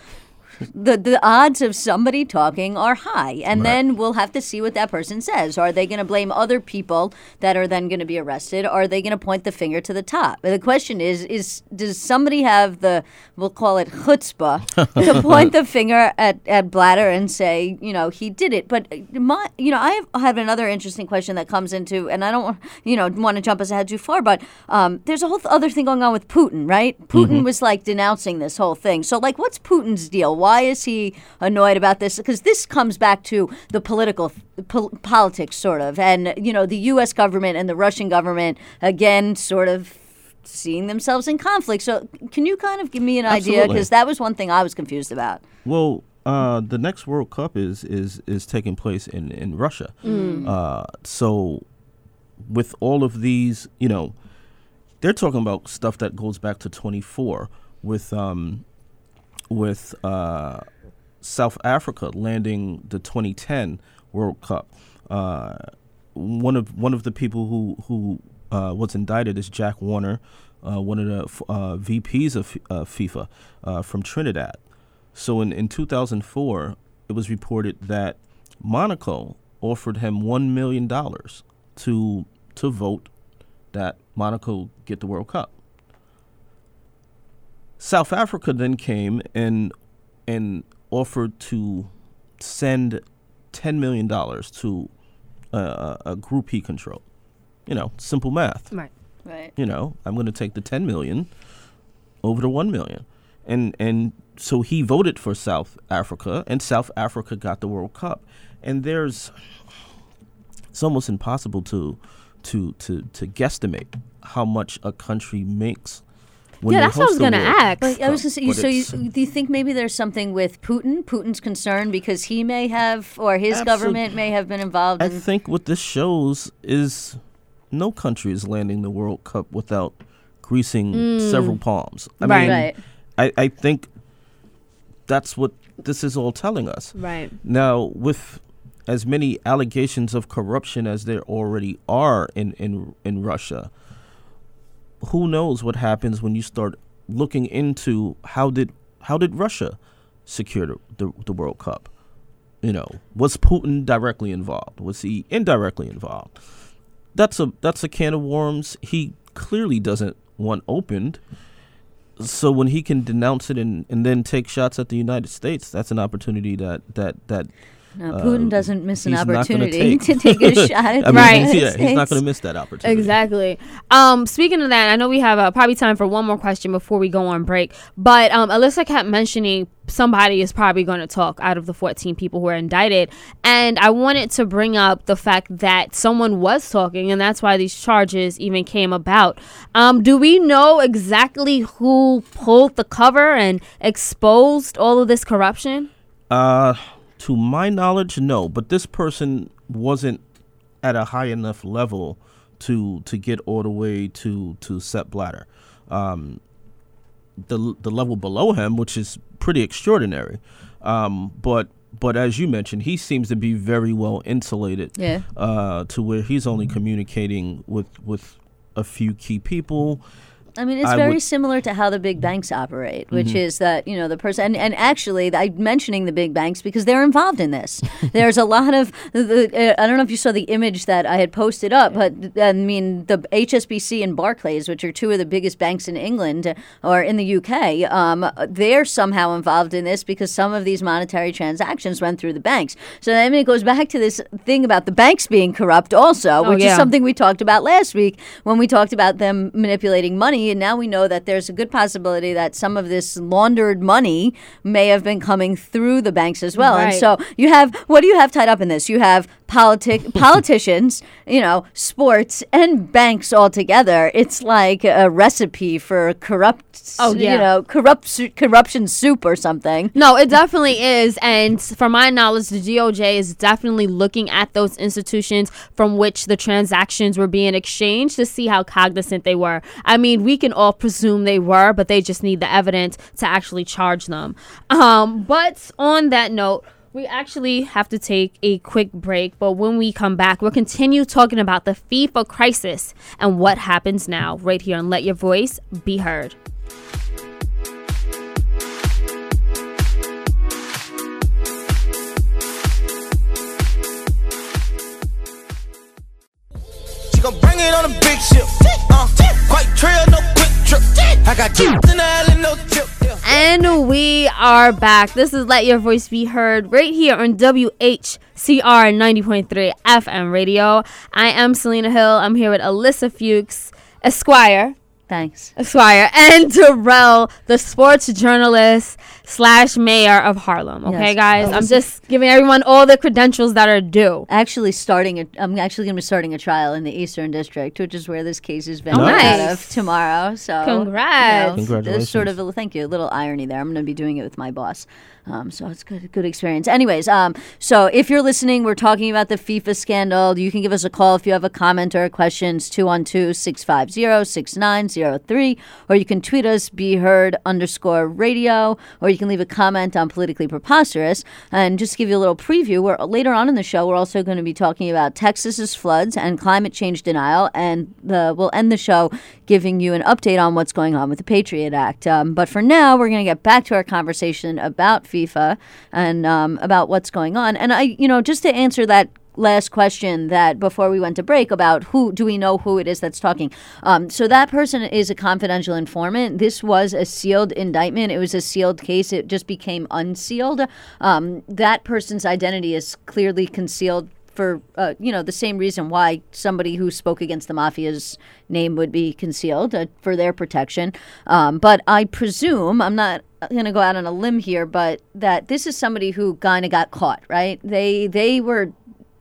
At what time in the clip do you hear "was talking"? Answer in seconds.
186.42-187.12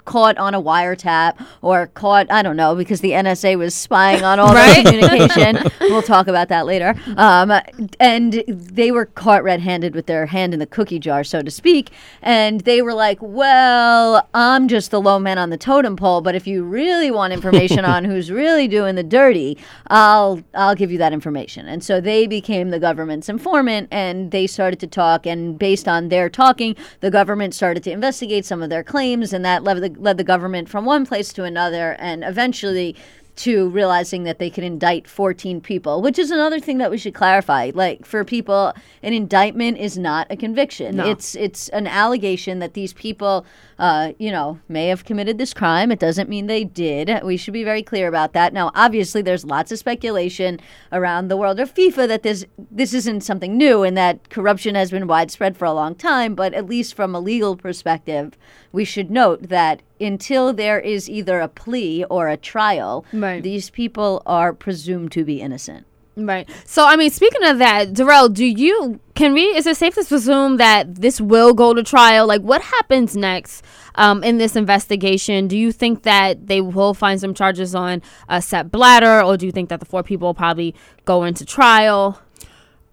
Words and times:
caught 0.04 0.36
on 0.38 0.54
a 0.54 0.60
wiretap 0.62 1.44
or 1.62 1.86
caught 1.88 2.30
I 2.30 2.42
don't 2.42 2.56
know 2.56 2.74
because 2.74 3.00
the 3.00 3.12
NSA 3.12 3.56
was 3.58 3.74
spying 3.74 4.22
on 4.22 4.38
all 4.38 4.54
Right. 4.54 4.84
communication. 4.84 5.58
we'll 5.80 6.02
talk 6.02 6.28
about 6.28 6.48
that 6.48 6.66
later. 6.66 6.94
Um, 7.16 7.52
and 7.98 8.44
they 8.46 8.90
were 8.92 9.06
caught 9.06 9.42
red-handed 9.42 9.94
with 9.94 10.06
their 10.06 10.26
hand 10.26 10.52
in 10.54 10.60
the 10.60 10.66
cookie 10.66 10.98
jar, 10.98 11.24
so 11.24 11.42
to 11.42 11.50
speak. 11.50 11.90
And 12.22 12.60
they 12.62 12.82
were 12.82 12.94
like, 12.94 13.18
"Well, 13.20 14.28
I'm 14.34 14.68
just 14.68 14.90
the 14.90 15.00
low 15.00 15.18
man 15.18 15.38
on 15.38 15.50
the 15.50 15.56
totem 15.56 15.96
pole, 15.96 16.20
but 16.20 16.34
if 16.34 16.46
you 16.46 16.62
really 16.64 17.10
want 17.10 17.32
information 17.32 17.84
on 17.84 18.04
who's 18.10 18.30
really 18.30 18.68
doing 18.68 18.94
the 18.94 19.02
dirty, 19.02 19.58
I'll 19.88 20.42
I'll 20.54 20.74
give 20.74 20.90
you 20.92 20.98
that 20.98 21.12
information." 21.12 21.66
And 21.66 21.82
so 21.82 22.00
they 22.00 22.26
became 22.26 22.70
the 22.70 22.80
government's 22.80 23.28
informant, 23.28 23.88
and 23.90 24.30
they 24.30 24.46
started 24.46 24.80
to 24.80 24.86
talk. 24.86 25.26
And 25.26 25.58
based 25.58 25.88
on 25.88 26.08
their 26.08 26.28
talking, 26.28 26.76
the 27.00 27.10
government 27.10 27.54
started 27.54 27.82
to 27.84 27.90
investigate 27.90 28.44
some 28.44 28.62
of 28.62 28.70
their 28.70 28.82
claims, 28.84 29.32
and 29.32 29.44
that 29.44 29.64
led 29.64 29.93
the, 29.94 30.00
led 30.00 30.18
the 30.18 30.24
government 30.24 30.68
from 30.68 30.84
one 30.84 31.06
place 31.06 31.32
to 31.34 31.44
another, 31.44 31.96
and 31.98 32.24
eventually 32.24 32.96
to 33.36 33.68
realizing 33.70 34.22
that 34.24 34.38
they 34.38 34.48
could 34.48 34.62
indict 34.62 35.08
14 35.08 35.60
people, 35.60 36.00
which 36.00 36.18
is 36.18 36.30
another 36.30 36.60
thing 36.60 36.78
that 36.78 36.90
we 36.90 36.98
should 36.98 37.14
clarify. 37.14 37.72
Like 37.74 38.06
for 38.06 38.24
people, 38.24 38.72
an 39.02 39.12
indictment 39.12 39.78
is 39.78 39.98
not 39.98 40.26
a 40.30 40.36
conviction. 40.36 40.96
No. 40.96 41.06
It's 41.06 41.34
it's 41.34 41.68
an 41.70 41.86
allegation 41.86 42.60
that 42.60 42.74
these 42.74 42.92
people, 42.92 43.44
uh, 43.78 44.12
you 44.18 44.30
know, 44.30 44.58
may 44.68 44.88
have 44.88 45.04
committed 45.04 45.38
this 45.38 45.52
crime. 45.54 45.90
It 45.90 45.98
doesn't 45.98 46.28
mean 46.28 46.46
they 46.46 46.64
did. 46.64 47.10
We 47.24 47.36
should 47.36 47.54
be 47.54 47.64
very 47.64 47.82
clear 47.82 48.08
about 48.08 48.32
that. 48.32 48.52
Now, 48.52 48.70
obviously, 48.74 49.22
there's 49.22 49.44
lots 49.44 49.72
of 49.72 49.78
speculation 49.78 50.60
around 50.92 51.28
the 51.28 51.36
world 51.36 51.58
of 51.60 51.72
FIFA 51.74 52.08
that 52.08 52.22
this 52.22 52.44
this 52.70 52.94
isn't 52.94 53.22
something 53.22 53.56
new 53.56 53.82
and 53.82 53.96
that 53.96 54.30
corruption 54.30 54.74
has 54.74 54.90
been 54.90 55.06
widespread 55.06 55.56
for 55.56 55.64
a 55.64 55.72
long 55.72 55.94
time. 55.94 56.34
But 56.34 56.54
at 56.54 56.66
least 56.66 56.94
from 56.94 57.14
a 57.14 57.20
legal 57.20 57.56
perspective, 57.56 58.36
we 58.72 58.84
should 58.84 59.10
note 59.10 59.48
that 59.48 59.82
until 60.00 60.52
there 60.52 60.80
is 60.80 61.08
either 61.08 61.40
a 61.40 61.48
plea 61.48 62.04
or 62.10 62.28
a 62.28 62.36
trial, 62.36 63.04
Right. 63.12 63.42
these 63.42 63.70
people 63.70 64.22
are 64.26 64.52
presumed 64.52 65.12
to 65.12 65.24
be 65.24 65.40
innocent. 65.40 65.86
Right. 66.16 66.48
So, 66.64 66.86
I 66.86 66.96
mean, 66.96 67.10
speaking 67.10 67.42
of 67.44 67.58
that, 67.58 67.92
Darrell, 67.92 68.28
do 68.28 68.44
you 68.44 69.00
can 69.14 69.32
we? 69.32 69.42
Is 69.42 69.66
it 69.66 69.76
safe 69.76 69.94
to 69.96 70.04
presume 70.04 70.58
that 70.58 70.96
this 70.96 71.20
will 71.20 71.54
go 71.54 71.74
to 71.74 71.82
trial? 71.82 72.26
Like, 72.26 72.42
what 72.42 72.62
happens 72.62 73.16
next 73.16 73.64
um, 73.96 74.22
in 74.22 74.38
this 74.38 74.54
investigation? 74.54 75.48
Do 75.48 75.58
you 75.58 75.72
think 75.72 76.02
that 76.04 76.46
they 76.46 76.60
will 76.60 76.94
find 76.94 77.20
some 77.20 77.34
charges 77.34 77.74
on 77.74 78.00
uh, 78.28 78.40
Sepp 78.40 78.70
Blatter, 78.70 79.22
or 79.22 79.36
do 79.36 79.46
you 79.46 79.52
think 79.52 79.70
that 79.70 79.80
the 79.80 79.86
four 79.86 80.04
people 80.04 80.28
will 80.28 80.34
probably 80.34 80.74
go 81.04 81.24
into 81.24 81.44
trial? 81.44 82.20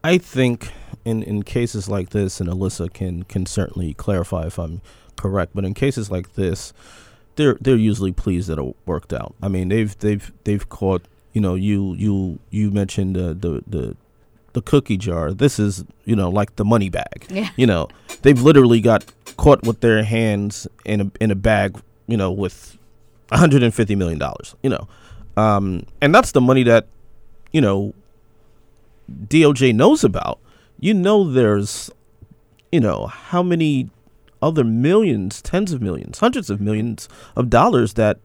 I 0.03 0.17
think 0.17 0.71
in, 1.05 1.21
in 1.21 1.43
cases 1.43 1.87
like 1.87 2.09
this, 2.09 2.39
and 2.41 2.49
Ilyssa 2.49 2.91
can 2.91 3.23
can 3.23 3.45
certainly 3.45 3.93
clarify 3.93 4.47
if 4.47 4.57
I'm 4.57 4.81
correct, 5.15 5.51
but 5.53 5.63
in 5.63 5.75
cases 5.75 6.09
like 6.09 6.33
this, 6.33 6.73
they're 7.35 7.57
they're 7.61 7.75
usually 7.75 8.11
pleas 8.11 8.47
that 8.47 8.57
are 8.57 8.73
worked 8.87 9.13
out. 9.13 9.35
I 9.43 9.47
mean, 9.47 9.69
they've 9.69 9.95
they've 9.99 10.31
they've 10.43 10.67
caught 10.69 11.05
you 11.33 11.41
know 11.41 11.55
you 11.55 11.93
you 11.95 12.39
you 12.49 12.71
mentioned 12.71 13.15
the 13.15 13.33
the 13.33 13.63
the, 13.67 13.95
the 14.53 14.61
cookie 14.61 14.97
jar. 14.97 15.31
This 15.31 15.59
is 15.59 15.83
you 16.05 16.15
know 16.15 16.29
like 16.29 16.55
the 16.55 16.65
money 16.65 16.89
bag. 16.89 17.25
Yeah. 17.29 17.49
You 17.55 17.67
know, 17.67 17.87
they've 18.21 18.41
literally 18.41 18.81
got 18.81 19.05
caught 19.37 19.63
with 19.63 19.81
their 19.81 20.03
hands 20.03 20.67
in 20.85 21.01
a 21.01 21.11
in 21.19 21.31
a 21.31 21.35
bag. 21.35 21.79
You 22.07 22.17
know, 22.17 22.31
with 22.31 22.77
150 23.29 23.95
million 23.95 24.19
dollars. 24.19 24.55
You 24.63 24.71
know, 24.71 24.87
um, 25.37 25.85
and 26.01 26.13
that's 26.13 26.33
the 26.33 26.41
money 26.41 26.63
that 26.63 26.87
you 27.51 27.61
know 27.61 27.93
DOJ 29.27 29.75
knows 29.75 30.03
about, 30.03 30.39
you 30.79 30.93
know 30.93 31.29
there's, 31.29 31.91
you 32.71 32.79
know, 32.79 33.07
how 33.07 33.43
many 33.43 33.89
other 34.41 34.63
millions, 34.63 35.41
tens 35.41 35.71
of 35.71 35.81
millions, 35.81 36.19
hundreds 36.19 36.49
of 36.49 36.59
millions 36.59 37.07
of 37.35 37.49
dollars 37.49 37.93
that 37.93 38.19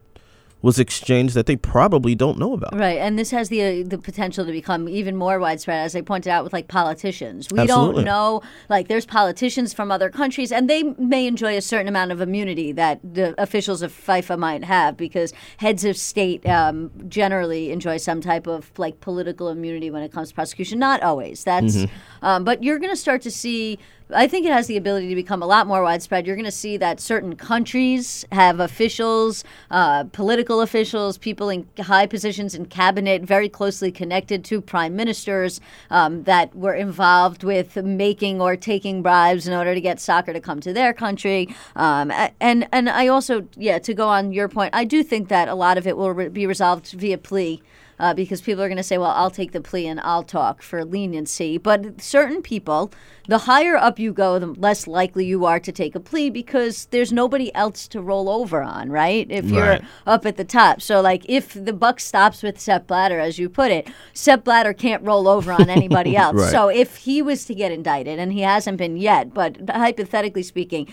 was 0.67 0.79
exchanged 0.79 1.33
that 1.33 1.45
they 1.45 1.55
probably 1.55 2.13
don't 2.13 2.37
know 2.37 2.51
about. 2.51 2.75
Right, 2.75 2.99
and 2.99 3.17
this 3.17 3.31
has 3.31 3.47
the 3.47 3.61
uh, 3.61 3.87
the 3.87 3.97
potential 3.97 4.45
to 4.45 4.51
become 4.51 4.89
even 4.89 5.15
more 5.15 5.39
widespread, 5.39 5.79
as 5.79 5.95
I 5.95 6.01
pointed 6.01 6.29
out 6.29 6.43
with 6.43 6.51
like 6.51 6.67
politicians. 6.67 7.47
We 7.49 7.59
Absolutely. 7.59 8.03
don't 8.03 8.05
know, 8.05 8.41
like 8.67 8.89
there's 8.89 9.05
politicians 9.05 9.73
from 9.73 9.91
other 9.91 10.09
countries, 10.09 10.51
and 10.51 10.69
they 10.69 10.83
may 11.13 11.25
enjoy 11.25 11.55
a 11.55 11.61
certain 11.61 11.87
amount 11.87 12.11
of 12.11 12.19
immunity 12.19 12.73
that 12.73 12.99
the 13.01 13.33
officials 13.41 13.81
of 13.81 13.93
FIFA 13.93 14.37
might 14.37 14.63
have, 14.65 14.97
because 14.97 15.33
heads 15.55 15.85
of 15.85 15.95
state 15.95 16.45
um, 16.45 16.91
generally 17.07 17.71
enjoy 17.71 17.95
some 17.95 18.19
type 18.19 18.45
of 18.45 18.69
like 18.77 18.99
political 18.99 19.47
immunity 19.47 19.89
when 19.89 20.03
it 20.03 20.11
comes 20.11 20.29
to 20.29 20.35
prosecution. 20.35 20.79
Not 20.79 21.01
always. 21.01 21.45
That's, 21.45 21.85
um, 22.21 22.43
but 22.43 22.61
you're 22.61 22.79
going 22.79 22.91
to 22.91 23.01
start 23.07 23.21
to 23.21 23.31
see. 23.31 23.79
I 24.13 24.27
think 24.27 24.45
it 24.45 24.53
has 24.53 24.67
the 24.67 24.77
ability 24.77 25.09
to 25.09 25.15
become 25.15 25.43
a 25.43 25.45
lot 25.45 25.67
more 25.67 25.83
widespread. 25.83 26.25
You're 26.25 26.37
going 26.37 26.45
to 26.45 26.51
see 26.51 26.77
that 26.77 27.01
certain 27.01 27.35
countries 27.35 28.25
have 28.31 28.61
officials, 28.61 29.43
uh, 29.69 30.05
political 30.05 30.61
officials, 30.61 31.17
people 31.17 31.49
in 31.49 31.67
high 31.77 32.05
positions 32.05 32.55
in 32.55 32.67
cabinet, 32.67 33.23
very 33.23 33.49
closely 33.49 33.91
connected 33.91 34.45
to 34.45 34.61
prime 34.61 34.95
ministers 34.95 35.59
um, 35.89 36.23
that 36.23 36.55
were 36.55 36.73
involved 36.73 37.43
with 37.43 37.75
making 37.75 38.39
or 38.39 38.55
taking 38.55 39.01
bribes 39.01 39.45
in 39.45 39.53
order 39.53 39.73
to 39.73 39.81
get 39.81 39.99
soccer 39.99 40.31
to 40.31 40.39
come 40.39 40.61
to 40.61 40.71
their 40.71 40.93
country. 40.93 41.53
Um, 41.75 42.11
and 42.39 42.67
and 42.71 42.89
I 42.89 43.07
also, 43.07 43.47
yeah, 43.57 43.77
to 43.79 43.93
go 43.93 44.07
on 44.07 44.31
your 44.31 44.47
point, 44.47 44.73
I 44.73 44.85
do 44.85 45.03
think 45.03 45.27
that 45.27 45.49
a 45.49 45.55
lot 45.55 45.77
of 45.77 45.85
it 45.85 45.97
will 45.97 46.13
re- 46.13 46.29
be 46.29 46.47
resolved 46.47 46.91
via 46.91 47.17
plea 47.17 47.61
uh, 47.99 48.13
because 48.13 48.41
people 48.41 48.63
are 48.63 48.67
going 48.67 48.77
to 48.77 48.83
say, 48.83 48.97
well, 48.97 49.11
I'll 49.11 49.31
take 49.31 49.51
the 49.51 49.61
plea 49.61 49.87
and 49.87 49.99
I'll 50.01 50.23
talk 50.23 50.61
for 50.61 50.85
leniency. 50.85 51.57
But 51.57 52.01
certain 52.01 52.41
people, 52.41 52.91
the 53.27 53.39
higher 53.39 53.75
up 53.75 53.97
you 53.99 54.13
go, 54.13 54.37
the 54.39 54.47
less 54.47 54.87
likely 54.87 55.25
you 55.25 55.45
are 55.45 55.59
to 55.59 55.71
take 55.71 55.95
a 55.95 55.99
plea 55.99 56.29
because 56.29 56.85
there's 56.91 57.11
nobody 57.11 57.53
else 57.55 57.87
to 57.89 58.01
roll 58.01 58.29
over 58.29 58.61
on, 58.61 58.89
right? 58.89 59.25
If 59.29 59.45
you're 59.45 59.67
Right. 59.67 59.83
up 60.05 60.25
at 60.25 60.37
the 60.37 60.45
top. 60.45 60.81
So, 60.81 61.01
like, 61.01 61.25
if 61.27 61.53
the 61.53 61.73
buck 61.73 61.99
stops 61.99 62.43
with 62.43 62.59
Sepp 62.59 62.87
Blatter, 62.87 63.19
as 63.19 63.39
you 63.39 63.49
put 63.49 63.71
it, 63.71 63.87
Sepp 64.13 64.43
Blatter 64.43 64.73
can't 64.73 65.03
roll 65.03 65.27
over 65.27 65.51
on 65.51 65.69
anybody 65.69 66.15
else. 66.23 66.35
Right. 66.35 66.51
So, 66.51 66.69
if 66.69 66.97
he 66.97 67.21
was 67.21 67.45
to 67.45 67.55
get 67.55 67.71
indicted, 67.71 68.19
and 68.19 68.31
he 68.31 68.41
hasn't 68.41 68.77
been 68.77 68.97
yet, 68.97 69.33
but 69.33 69.57
hypothetically 69.69 70.43
speaking, 70.43 70.87